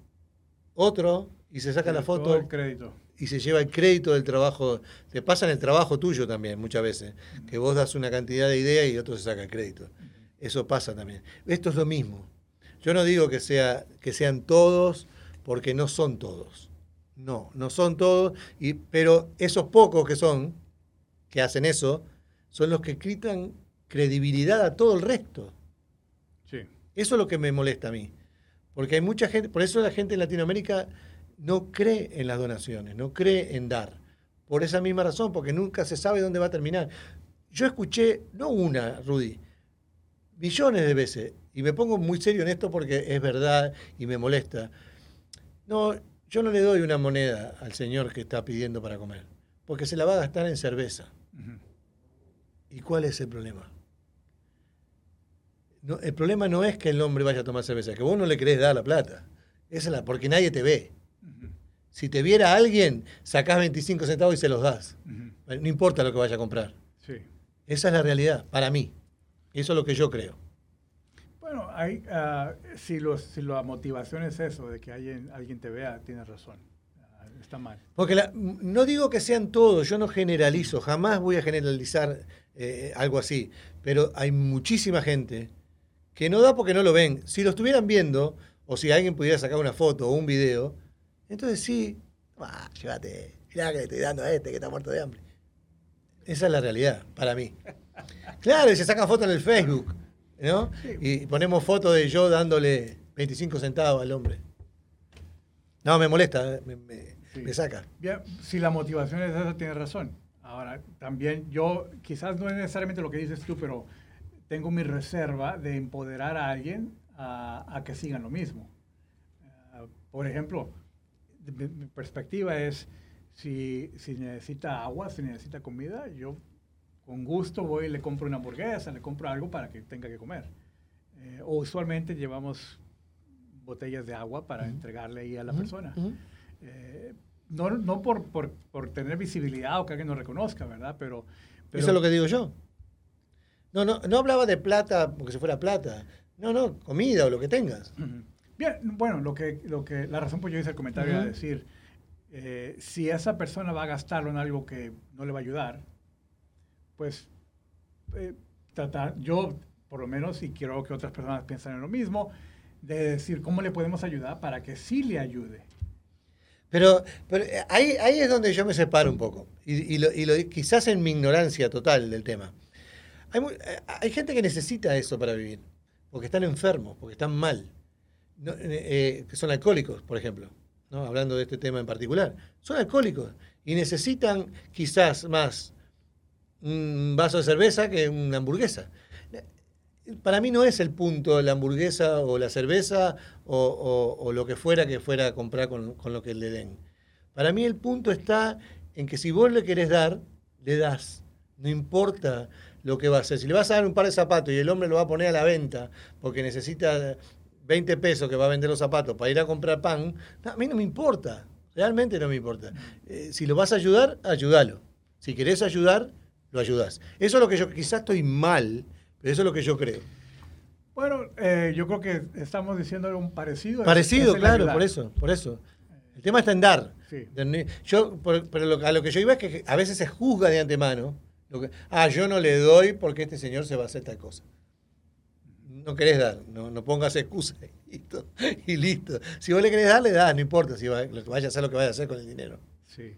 otro 0.74 1.28
y 1.50 1.60
se 1.60 1.72
saca 1.72 1.92
la 1.92 2.02
foto 2.02 2.36
el 2.36 2.46
crédito. 2.46 2.94
y 3.18 3.26
se 3.26 3.40
lleva 3.40 3.60
el 3.60 3.70
crédito 3.70 4.14
del 4.14 4.24
trabajo. 4.24 4.80
Te 5.10 5.20
pasan 5.20 5.50
el 5.50 5.58
trabajo 5.58 5.98
tuyo 5.98 6.26
también 6.26 6.60
muchas 6.60 6.82
veces, 6.82 7.14
que 7.48 7.58
vos 7.58 7.74
das 7.74 7.94
una 7.94 8.10
cantidad 8.10 8.48
de 8.48 8.58
ideas 8.58 8.88
y 8.88 8.96
otro 8.98 9.16
se 9.16 9.24
saca 9.24 9.42
el 9.42 9.50
crédito. 9.50 9.90
Eso 10.38 10.66
pasa 10.66 10.94
también. 10.94 11.22
Esto 11.44 11.70
es 11.70 11.74
lo 11.76 11.86
mismo. 11.86 12.28
Yo 12.80 12.94
no 12.94 13.02
digo 13.02 13.28
que, 13.28 13.40
sea, 13.40 13.84
que 14.00 14.12
sean 14.12 14.42
todos, 14.42 15.08
porque 15.42 15.74
no 15.74 15.88
son 15.88 16.18
todos. 16.18 16.70
No, 17.16 17.50
no 17.54 17.70
son 17.70 17.96
todos, 17.96 18.38
y, 18.60 18.74
pero 18.74 19.30
esos 19.38 19.64
pocos 19.68 20.06
que 20.06 20.14
son, 20.14 20.54
que 21.30 21.40
hacen 21.40 21.64
eso, 21.64 22.04
son 22.56 22.70
los 22.70 22.80
que 22.80 22.96
quitan 22.96 23.52
credibilidad 23.86 24.62
a 24.62 24.76
todo 24.76 24.96
el 24.96 25.02
resto. 25.02 25.52
Sí. 26.50 26.60
Eso 26.94 27.14
es 27.14 27.18
lo 27.18 27.28
que 27.28 27.36
me 27.36 27.52
molesta 27.52 27.88
a 27.88 27.92
mí. 27.92 28.10
Porque 28.72 28.94
hay 28.94 29.02
mucha 29.02 29.28
gente, 29.28 29.50
por 29.50 29.60
eso 29.60 29.78
la 29.80 29.90
gente 29.90 30.14
en 30.14 30.20
Latinoamérica 30.20 30.88
no 31.36 31.70
cree 31.70 32.08
en 32.14 32.26
las 32.26 32.38
donaciones, 32.38 32.96
no 32.96 33.12
cree 33.12 33.56
en 33.56 33.68
dar. 33.68 34.00
Por 34.46 34.62
esa 34.62 34.80
misma 34.80 35.02
razón, 35.02 35.32
porque 35.32 35.52
nunca 35.52 35.84
se 35.84 35.98
sabe 35.98 36.22
dónde 36.22 36.38
va 36.38 36.46
a 36.46 36.50
terminar. 36.50 36.88
Yo 37.50 37.66
escuché, 37.66 38.22
no 38.32 38.48
una, 38.48 39.02
Rudy, 39.02 39.38
millones 40.38 40.86
de 40.86 40.94
veces, 40.94 41.34
y 41.52 41.62
me 41.62 41.74
pongo 41.74 41.98
muy 41.98 42.22
serio 42.22 42.40
en 42.40 42.48
esto 42.48 42.70
porque 42.70 43.04
es 43.08 43.20
verdad 43.20 43.74
y 43.98 44.06
me 44.06 44.16
molesta. 44.16 44.70
No, 45.66 45.94
yo 46.30 46.42
no 46.42 46.50
le 46.50 46.60
doy 46.60 46.80
una 46.80 46.96
moneda 46.96 47.54
al 47.60 47.74
señor 47.74 48.14
que 48.14 48.22
está 48.22 48.46
pidiendo 48.46 48.80
para 48.80 48.96
comer, 48.96 49.26
porque 49.66 49.84
se 49.84 49.98
la 49.98 50.06
va 50.06 50.14
a 50.14 50.20
gastar 50.20 50.46
en 50.46 50.56
cerveza. 50.56 51.12
¿Y 52.76 52.80
cuál 52.82 53.06
es 53.06 53.18
el 53.22 53.28
problema? 53.28 53.72
No, 55.80 55.98
el 56.00 56.12
problema 56.12 56.46
no 56.46 56.62
es 56.62 56.76
que 56.76 56.90
el 56.90 57.00
hombre 57.00 57.24
vaya 57.24 57.40
a 57.40 57.44
tomar 57.44 57.64
cerveza, 57.64 57.94
que 57.94 58.02
vos 58.02 58.18
no 58.18 58.26
le 58.26 58.36
querés 58.36 58.58
dar 58.60 58.74
la 58.74 58.82
plata. 58.82 59.24
Esa 59.70 59.88
es 59.88 59.92
la, 59.92 60.04
porque 60.04 60.28
nadie 60.28 60.50
te 60.50 60.62
ve. 60.62 60.92
Si 61.88 62.10
te 62.10 62.20
viera 62.22 62.54
alguien, 62.54 63.06
sacás 63.22 63.56
25 63.60 64.04
centavos 64.04 64.34
y 64.34 64.36
se 64.36 64.50
los 64.50 64.60
das. 64.60 64.98
No 65.06 65.66
importa 65.68 66.02
lo 66.04 66.12
que 66.12 66.18
vaya 66.18 66.34
a 66.34 66.38
comprar. 66.38 66.74
Sí. 66.98 67.14
Esa 67.66 67.88
es 67.88 67.94
la 67.94 68.02
realidad, 68.02 68.44
para 68.50 68.70
mí. 68.70 68.92
Eso 69.54 69.72
es 69.72 69.76
lo 69.78 69.84
que 69.86 69.94
yo 69.94 70.10
creo. 70.10 70.36
Bueno, 71.40 71.68
hay, 71.70 72.02
ah, 72.10 72.56
si, 72.76 73.00
los, 73.00 73.22
si 73.22 73.40
la 73.40 73.62
motivación 73.62 74.22
es 74.24 74.38
eso, 74.38 74.68
de 74.68 74.80
que 74.80 74.92
alguien, 74.92 75.30
alguien 75.32 75.60
te 75.60 75.70
vea, 75.70 76.00
tienes 76.04 76.28
razón. 76.28 76.58
Ah, 77.00 77.26
está 77.40 77.56
mal. 77.56 77.78
Porque 77.94 78.14
la- 78.14 78.30
no 78.34 78.84
digo 78.84 79.08
que 79.08 79.20
sean 79.20 79.50
todos, 79.50 79.88
yo 79.88 79.96
no 79.96 80.08
generalizo, 80.08 80.82
jamás 80.82 81.20
voy 81.20 81.36
a 81.36 81.42
generalizar 81.42 82.26
eh, 82.56 82.92
algo 82.96 83.18
así, 83.18 83.50
pero 83.82 84.12
hay 84.14 84.32
muchísima 84.32 85.02
gente 85.02 85.50
que 86.14 86.30
no 86.30 86.40
da 86.40 86.56
porque 86.56 86.74
no 86.74 86.82
lo 86.82 86.92
ven. 86.92 87.22
Si 87.26 87.42
lo 87.42 87.50
estuvieran 87.50 87.86
viendo, 87.86 88.36
o 88.66 88.76
si 88.76 88.90
alguien 88.90 89.14
pudiera 89.14 89.38
sacar 89.38 89.58
una 89.58 89.72
foto 89.72 90.08
o 90.08 90.12
un 90.12 90.26
video, 90.26 90.74
entonces 91.28 91.60
sí, 91.62 91.98
Ah, 92.38 92.68
llévate. 92.80 93.34
Mirá 93.48 93.70
que 93.72 93.78
le 93.78 93.82
estoy 93.84 93.98
dando 94.00 94.22
a 94.22 94.30
este 94.30 94.50
que 94.50 94.56
está 94.56 94.68
muerto 94.68 94.90
de 94.90 95.00
hambre. 95.00 95.20
Esa 96.26 96.46
es 96.46 96.52
la 96.52 96.60
realidad, 96.60 97.04
para 97.14 97.34
mí. 97.34 97.54
Claro, 98.40 98.70
y 98.70 98.76
se 98.76 98.84
sacan 98.84 99.08
fotos 99.08 99.24
en 99.26 99.32
el 99.32 99.40
Facebook, 99.40 99.94
¿no? 100.38 100.70
Y 101.00 101.24
ponemos 101.26 101.64
fotos 101.64 101.94
de 101.94 102.08
yo 102.10 102.28
dándole 102.28 102.98
25 103.16 103.58
centavos 103.58 104.02
al 104.02 104.12
hombre. 104.12 104.38
No, 105.82 105.98
me 105.98 106.06
molesta, 106.08 106.56
¿eh? 106.56 106.60
me, 106.66 106.76
me- 106.76 107.16
Sí. 107.32 107.40
me 107.42 107.52
saca. 107.54 107.86
Bien, 107.98 108.20
si 108.42 108.58
la 108.58 108.68
motivación 108.70 109.22
es 109.22 109.30
esa, 109.30 109.56
tienes 109.56 109.76
razón. 109.76 110.12
Ahora, 110.46 110.80
también 110.98 111.50
yo, 111.50 111.90
quizás 112.02 112.38
no 112.38 112.48
es 112.48 112.54
necesariamente 112.54 113.02
lo 113.02 113.10
que 113.10 113.18
dices 113.18 113.40
tú, 113.44 113.56
pero 113.56 113.86
tengo 114.46 114.70
mi 114.70 114.84
reserva 114.84 115.58
de 115.58 115.76
empoderar 115.76 116.36
a 116.36 116.50
alguien 116.50 116.96
a, 117.16 117.66
a 117.68 117.82
que 117.82 117.96
sigan 117.96 118.22
lo 118.22 118.30
mismo. 118.30 118.70
Ah, 119.72 119.86
por 120.12 120.28
ejemplo, 120.28 120.70
mi, 121.40 121.66
mi 121.66 121.86
perspectiva 121.86 122.56
es, 122.58 122.88
si, 123.32 123.90
si 123.96 124.14
necesita 124.14 124.84
agua, 124.84 125.10
si 125.10 125.22
necesita 125.22 125.60
comida, 125.60 126.06
yo 126.08 126.36
con 127.04 127.24
gusto 127.24 127.64
voy 127.64 127.86
y 127.86 127.88
le 127.88 128.00
compro 128.00 128.28
una 128.28 128.36
hamburguesa, 128.36 128.92
le 128.92 129.00
compro 129.00 129.28
algo 129.28 129.50
para 129.50 129.70
que 129.70 129.82
tenga 129.82 130.08
que 130.08 130.16
comer. 130.16 130.48
Eh, 131.18 131.40
o 131.44 131.56
usualmente 131.56 132.14
llevamos 132.14 132.78
botellas 133.64 134.06
de 134.06 134.14
agua 134.14 134.46
para 134.46 134.68
entregarle 134.68 135.22
ahí 135.22 135.36
a 135.36 135.42
la 135.42 135.52
persona. 135.52 135.92
Eh, 136.60 137.14
no 137.48 137.70
no 137.70 138.02
por, 138.02 138.24
por, 138.24 138.52
por 138.70 138.88
tener 138.90 139.16
visibilidad 139.16 139.80
o 139.80 139.86
que 139.86 139.92
alguien 139.92 140.08
nos 140.08 140.18
reconozca, 140.18 140.66
¿verdad? 140.66 140.96
Pero, 140.98 141.24
pero 141.70 141.80
Eso 141.80 141.90
es 141.90 141.94
lo 141.94 142.02
que 142.02 142.10
digo 142.10 142.26
yo. 142.26 142.52
No, 143.72 143.84
no, 143.84 144.00
no 144.00 144.18
hablaba 144.18 144.46
de 144.46 144.56
plata 144.56 145.14
porque 145.14 145.32
si 145.32 145.38
fuera 145.38 145.60
plata. 145.60 146.04
No, 146.38 146.52
no, 146.52 146.78
comida 146.80 147.26
o 147.26 147.30
lo 147.30 147.38
que 147.38 147.48
tengas. 147.48 147.94
Bien, 148.58 148.78
bueno, 148.82 149.20
lo 149.20 149.34
que, 149.34 149.60
lo 149.64 149.84
que, 149.84 150.06
la 150.06 150.20
razón 150.20 150.40
por 150.40 150.50
yo 150.50 150.58
hice 150.58 150.70
el 150.70 150.76
comentario 150.76 151.12
era 151.12 151.20
Ujú. 151.20 151.28
decir, 151.28 151.66
eh, 152.30 152.76
si 152.78 153.10
esa 153.10 153.36
persona 153.36 153.72
va 153.72 153.84
a 153.84 153.86
gastarlo 153.86 154.30
en 154.30 154.36
algo 154.36 154.66
que 154.66 154.92
no 155.14 155.24
le 155.24 155.32
va 155.32 155.38
a 155.38 155.42
ayudar, 155.42 155.80
pues 156.96 157.28
eh, 158.14 158.34
tratar, 158.74 159.18
yo 159.18 159.58
por 159.88 160.00
lo 160.00 160.06
menos, 160.06 160.42
y 160.42 160.50
quiero 160.50 160.82
que 160.82 160.92
otras 160.92 161.12
personas 161.12 161.44
piensen 161.44 161.74
en 161.74 161.80
lo 161.80 161.88
mismo, 161.88 162.30
de 162.82 163.12
decir 163.12 163.42
cómo 163.42 163.62
le 163.62 163.70
podemos 163.70 164.04
ayudar 164.04 164.40
para 164.40 164.62
que 164.62 164.76
sí 164.76 165.02
le 165.02 165.18
ayude. 165.18 165.62
Pero, 166.70 167.04
pero 167.28 167.44
eh, 167.44 167.64
ahí, 167.68 167.92
ahí 168.00 168.18
es 168.20 168.28
donde 168.28 168.52
yo 168.52 168.64
me 168.66 168.74
separo 168.74 169.10
un 169.10 169.18
poco. 169.18 169.46
Y, 169.64 169.94
y 169.94 169.98
lo- 169.98 170.12
y 170.12 170.24
lo- 170.26 170.34
quizás 170.50 170.88
en 170.88 171.02
mi 171.02 171.12
ignorancia 171.12 171.70
total 171.70 172.10
del 172.10 172.22
tema. 172.24 172.52
Hay, 173.30 173.40
eh, 173.40 173.80
hay 173.86 174.10
gente 174.10 174.34
que 174.34 174.42
necesita 174.42 174.96
eso 174.96 175.18
para 175.18 175.34
vivir. 175.34 175.60
Porque 176.10 176.26
están 176.26 176.44
enfermos, 176.44 176.96
porque 176.98 177.12
están 177.12 177.34
mal. 177.36 177.68
No, 178.38 178.52
eh, 178.52 178.56
eh, 178.60 179.26
que 179.28 179.36
son 179.36 179.50
alcohólicos, 179.50 180.02
por 180.02 180.18
ejemplo. 180.18 180.50
¿no? 180.90 181.04
Hablando 181.04 181.36
de 181.36 181.42
este 181.44 181.58
tema 181.58 181.80
en 181.80 181.86
particular. 181.86 182.36
Son 182.60 182.76
alcohólicos. 182.76 183.32
Y 183.64 183.74
necesitan 183.74 184.52
quizás 184.72 185.24
más 185.28 185.72
un 186.62 187.14
vaso 187.16 187.38
de 187.38 187.44
cerveza 187.44 187.90
que 187.90 188.08
una 188.08 188.38
hamburguesa. 188.38 188.90
Para 190.22 190.40
mí 190.40 190.50
no 190.50 190.64
es 190.64 190.78
el 190.80 190.90
punto 190.90 191.42
la 191.42 191.52
hamburguesa 191.52 192.20
o 192.20 192.38
la 192.38 192.48
cerveza 192.48 193.16
o, 193.44 194.30
lo 194.32 194.46
que 194.46 194.56
fuera 194.56 194.86
que 194.86 195.00
fuera 195.00 195.28
a 195.28 195.34
comprar 195.34 195.68
con, 195.68 195.96
lo 196.04 196.22
que 196.22 196.34
le 196.34 196.50
den. 196.50 196.78
Para 197.34 197.52
mí 197.52 197.64
el 197.64 197.76
punto 197.76 198.12
está 198.12 198.58
en 198.94 199.06
que 199.06 199.18
si 199.18 199.30
vos 199.30 199.50
le 199.50 199.64
querés 199.64 199.88
dar, 199.88 200.20
le 200.64 200.76
das. 200.78 201.22
No 201.58 201.68
importa 201.68 202.48
lo 202.82 202.98
que 202.98 203.08
va 203.08 203.18
a 203.18 203.20
hacer. 203.20 203.38
Si 203.38 203.46
le 203.46 203.54
vas 203.54 203.70
a 203.70 203.74
dar 203.74 203.86
un 203.86 203.94
par 203.94 204.06
de 204.06 204.12
zapatos 204.12 204.54
y 204.54 204.58
el 204.58 204.68
hombre 204.68 204.88
lo 204.88 204.96
va 204.96 205.02
a 205.02 205.08
poner 205.08 205.28
a 205.28 205.32
la 205.32 205.44
venta 205.44 205.90
porque 206.20 206.42
necesita 206.42 207.16
20 207.64 207.96
pesos 207.96 208.28
que 208.28 208.36
va 208.36 208.46
a 208.46 208.48
vender 208.48 208.70
los 208.70 208.78
zapatos 208.78 209.16
para 209.16 209.30
ir 209.30 209.40
a 209.40 209.46
comprar 209.46 209.80
pan, 209.80 210.14
a 210.44 210.56
mí 210.56 210.68
no 210.68 210.76
me 210.76 210.82
importa. 210.82 211.46
Realmente 211.74 212.18
no 212.18 212.28
me 212.28 212.36
importa. 212.36 212.72
Eh, 213.06 213.30
si 213.32 213.44
lo 213.44 213.54
vas 213.54 213.72
a 213.72 213.76
ayudar, 213.76 214.18
ayúdalo. 214.22 214.80
Si 215.18 215.34
querés 215.34 215.62
ayudar, 215.62 216.12
lo 216.52 216.60
ayudás. 216.60 217.00
Eso 217.18 217.36
es 217.36 217.40
lo 217.40 217.48
que 217.48 217.56
yo, 217.56 217.68
quizás 217.70 218.00
estoy 218.00 218.22
mal, 218.22 218.84
eso 219.30 219.42
es 219.42 219.44
lo 219.46 219.52
que 219.52 219.62
yo 219.62 219.76
creo. 219.76 220.00
Bueno, 220.94 221.24
eh, 221.36 221.72
yo 221.76 221.86
creo 221.86 222.00
que 222.00 222.22
estamos 222.40 222.78
diciendo 222.78 223.08
algo 223.08 223.30
parecido. 223.30 223.84
Parecido, 223.84 224.32
es 224.34 224.40
claro, 224.40 224.66
por 224.72 224.82
eso, 224.82 225.12
por 225.20 225.30
eso. 225.30 225.60
El 226.14 226.22
tema 226.22 226.38
está 226.38 226.52
en 226.52 226.60
dar. 226.62 226.94
Sí. 227.10 227.28
Yo, 227.84 228.16
por- 228.16 228.48
pero 228.48 228.64
lo- 228.64 228.86
a 228.86 228.90
lo 228.92 229.02
que 229.02 229.10
yo 229.10 229.20
iba 229.20 229.34
es 229.34 229.38
que 229.38 229.62
a 229.66 229.76
veces 229.76 229.98
se 229.98 230.06
juzga 230.06 230.48
de 230.48 230.60
antemano. 230.60 231.14
lo 231.48 231.60
que- 231.60 231.70
ah, 231.90 232.08
yo 232.08 232.26
no 232.26 232.40
le 232.40 232.58
doy 232.58 232.92
porque 232.94 233.22
este 233.22 233.38
señor 233.38 233.66
se 233.66 233.76
va 233.76 233.84
a 233.84 233.86
hacer 233.86 234.02
tal 234.02 234.16
cosa. 234.18 234.42
No 235.68 235.94
querés 235.94 236.18
dar, 236.18 236.40
no, 236.48 236.70
no 236.72 236.84
pongas 236.84 237.14
excusa 237.14 237.54
y 237.86 237.92
listo, 237.92 238.26
y 238.66 238.76
listo. 238.76 239.20
Si 239.38 239.52
vos 239.52 239.62
le 239.62 239.70
querés 239.70 239.86
dar, 239.86 240.02
le 240.02 240.10
das, 240.10 240.34
no 240.34 240.40
importa 240.40 240.76
si 240.76 240.88
va, 240.88 241.04
lo 241.04 241.22
que 241.22 241.30
vaya 241.30 241.46
a 241.46 241.48
hacer 241.48 241.62
lo 241.62 241.70
que 241.70 241.76
vaya 241.76 241.88
a 241.88 241.90
hacer 241.92 242.08
con 242.08 242.18
el 242.18 242.26
dinero. 242.26 242.58
Sí. 242.86 243.16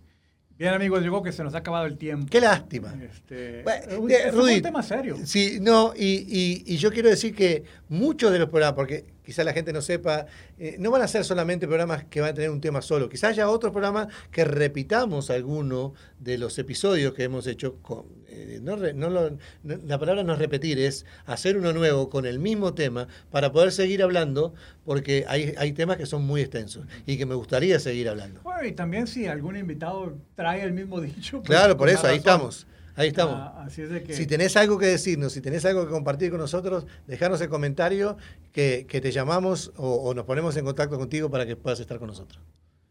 Bien, 0.58 0.74
amigos, 0.74 0.98
creo 1.00 1.22
que 1.22 1.30
se 1.30 1.44
nos 1.44 1.54
ha 1.54 1.58
acabado 1.58 1.86
el 1.86 1.96
tiempo. 1.96 2.26
Qué 2.28 2.40
lástima. 2.40 2.92
Este, 3.00 3.62
Bueno, 3.62 3.86
Rudy, 4.32 4.56
un 4.56 4.62
tema 4.62 4.82
serio. 4.82 5.16
Sí, 5.24 5.58
no, 5.60 5.92
y, 5.96 6.26
y- 6.28 6.64
y 6.66 6.76
yo 6.78 6.90
quiero 6.90 7.08
decir 7.08 7.32
que 7.34 7.62
muchos 7.88 8.32
de 8.32 8.40
los 8.40 8.48
programas, 8.48 8.74
porque 8.74 9.04
quizás 9.24 9.44
la 9.44 9.52
gente 9.52 9.72
no 9.72 9.80
sepa, 9.82 10.26
eh, 10.58 10.74
no 10.80 10.90
van 10.90 11.02
a 11.02 11.06
ser 11.08 11.24
solamente 11.24 11.68
programas 11.68 12.04
que 12.06 12.20
van 12.20 12.30
a 12.30 12.34
tener 12.34 12.50
un 12.50 12.60
tema 12.60 12.82
solo, 12.82 13.08
quizás 13.08 13.30
haya 13.30 13.48
otros 13.48 13.70
programas 13.72 14.08
que 14.32 14.44
repitamos 14.44 15.30
alguno 15.30 15.94
de 16.18 16.38
los 16.38 16.58
episodios 16.58 17.14
que 17.14 17.22
hemos 17.22 17.46
hecho. 17.46 17.76
Con, 17.80 18.06
eh, 18.42 18.60
no 18.62 18.76
re- 18.76 18.94
no 18.94 19.10
lo- 19.10 19.30
no- 19.30 19.76
la 19.86 19.98
palabra 19.98 20.22
no 20.22 20.32
es 20.32 20.38
repetir, 20.38 20.78
es 20.78 21.04
hacer 21.26 21.56
uno 21.56 21.72
nuevo 21.72 22.08
con 22.10 22.26
el 22.26 22.38
mismo 22.38 22.74
tema 22.74 23.08
para 23.30 23.52
poder 23.52 23.72
seguir 23.72 24.02
hablando, 24.02 24.54
porque 24.84 25.24
hay, 25.28 25.54
hay 25.58 25.72
temas 25.72 25.96
que 25.96 26.06
son 26.06 26.24
muy 26.26 26.40
extensos 26.40 26.86
y 27.06 27.16
que 27.18 27.26
me 27.26 27.34
gustaría 27.34 27.78
seguir 27.80 28.08
hablando. 28.08 28.40
Bueno, 28.42 28.64
y 28.66 28.72
también 28.72 29.06
si 29.06 29.26
algún 29.26 29.56
invitado 29.56 30.14
trae 30.34 30.62
el 30.62 30.72
mismo 30.72 31.00
dicho. 31.00 31.38
pues, 31.42 31.48
Claro, 31.48 31.76
por 31.76 31.88
eso, 31.88 32.06
ahí 32.06 32.16
estamos. 32.18 32.66
Ahí 32.96 33.08
estamos. 33.08 33.34
Ah, 33.38 33.62
así 33.64 33.82
es 33.82 33.90
de 33.90 34.02
que. 34.02 34.12
Si 34.12 34.26
tenés 34.26 34.56
algo 34.56 34.76
que 34.76 34.86
decirnos, 34.86 35.32
si 35.32 35.40
tenés 35.40 35.64
algo 35.64 35.84
que 35.84 35.90
compartir 35.92 36.30
con 36.32 36.40
nosotros, 36.40 36.84
dejanos 37.06 37.40
el 37.40 37.48
comentario 37.48 38.16
que, 38.52 38.86
que 38.88 39.00
te 39.00 39.12
llamamos 39.12 39.72
o, 39.76 39.94
o 39.94 40.14
nos 40.14 40.24
ponemos 40.24 40.56
en 40.56 40.64
contacto 40.64 40.98
contigo 40.98 41.30
para 41.30 41.46
que 41.46 41.54
puedas 41.54 41.78
estar 41.78 41.98
con 42.00 42.08
nosotros. 42.08 42.42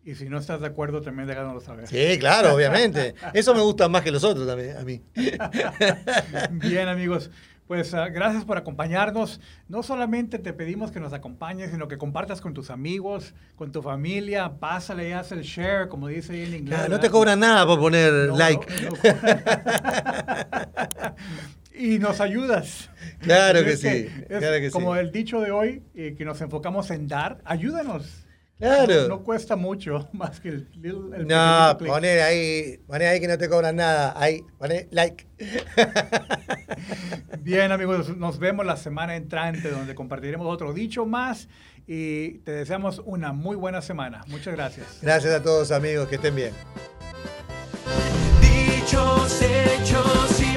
Y 0.07 0.15
si 0.15 0.29
no 0.29 0.37
estás 0.37 0.61
de 0.61 0.67
acuerdo, 0.67 1.01
también 1.01 1.27
déjanoslo 1.27 1.59
saber. 1.59 1.85
Sí, 1.85 2.17
claro, 2.17 2.55
obviamente. 2.55 3.13
Eso 3.33 3.53
me 3.53 3.59
gusta 3.59 3.89
más 3.89 4.03
que 4.03 4.11
los 4.11 4.23
otros 4.23 4.47
también, 4.47 4.77
a 4.77 4.85
mí. 4.85 5.01
Bien, 6.51 6.87
amigos. 6.87 7.29
Pues 7.67 7.93
ah, 7.93 8.07
gracias 8.07 8.45
por 8.45 8.55
acompañarnos. 8.55 9.41
No 9.67 9.83
solamente 9.83 10.39
te 10.39 10.53
pedimos 10.53 10.93
que 10.93 11.01
nos 11.01 11.11
acompañes, 11.11 11.71
sino 11.71 11.89
que 11.89 11.97
compartas 11.97 12.39
con 12.39 12.53
tus 12.53 12.69
amigos, 12.69 13.33
con 13.57 13.73
tu 13.73 13.81
familia. 13.81 14.53
Pásale 14.57 15.09
y 15.09 15.11
haz 15.11 15.33
el 15.33 15.41
share, 15.41 15.89
como 15.89 16.07
dice 16.07 16.31
ahí 16.31 16.43
en 16.43 16.55
inglés. 16.55 16.87
No 16.87 17.01
te 17.01 17.09
cobran 17.09 17.41
nada 17.41 17.65
por 17.65 17.77
poner 17.77 18.29
No, 18.29 18.37
like. 18.37 18.65
no, 18.83 18.91
no. 18.91 18.97
y 21.77 21.99
nos 21.99 22.21
ayudas. 22.21 22.89
Claro 23.19 23.61
que 23.61 23.75
sí, 23.75 24.07
es 24.29 24.39
claro 24.39 24.61
que 24.61 24.71
como 24.71 24.93
sí. 24.93 25.01
el 25.01 25.11
dicho 25.11 25.41
de 25.41 25.51
hoy, 25.51 25.83
eh, 25.95 26.15
que 26.17 26.23
nos 26.23 26.39
enfocamos 26.39 26.91
en 26.91 27.09
dar, 27.09 27.41
ayúdanos. 27.43 28.23
Claro. 28.59 29.01
No, 29.03 29.07
no 29.09 29.23
cuesta 29.23 29.55
mucho, 29.55 30.07
más 30.13 30.39
que 30.39 30.49
el, 30.49 30.71
little- 30.73 31.15
el 31.15 31.27
No, 31.27 31.77
poner 31.77 32.21
ahí, 32.21 32.77
poner 32.87 33.09
ahí 33.09 33.19
que 33.19 33.27
no 33.27 33.37
te 33.37 33.49
cobran 33.49 33.75
nada. 33.75 34.13
Ahí, 34.15 34.43
poner 34.57 34.87
like. 34.91 35.27
Bien, 37.41 37.71
amigos, 37.71 38.15
nos 38.17 38.39
vemos 38.39 38.65
la 38.65 38.77
semana 38.77 39.15
entrante 39.15 39.69
donde 39.69 39.95
compartiremos 39.95 40.47
otro 40.51 40.73
dicho 40.73 41.05
más 41.05 41.47
y 41.85 42.39
te 42.39 42.51
deseamos 42.51 43.01
una 43.05 43.31
muy 43.31 43.55
buena 43.55 43.81
semana. 43.81 44.23
Muchas 44.27 44.55
gracias. 44.55 44.99
Gracias 45.01 45.33
a 45.33 45.43
todos 45.43 45.71
amigos, 45.71 46.07
que 46.07 46.15
estén 46.15 46.35
bien. 46.35 46.51
Dichos, 48.41 49.41
hechos 49.41 50.41
y 50.41 50.56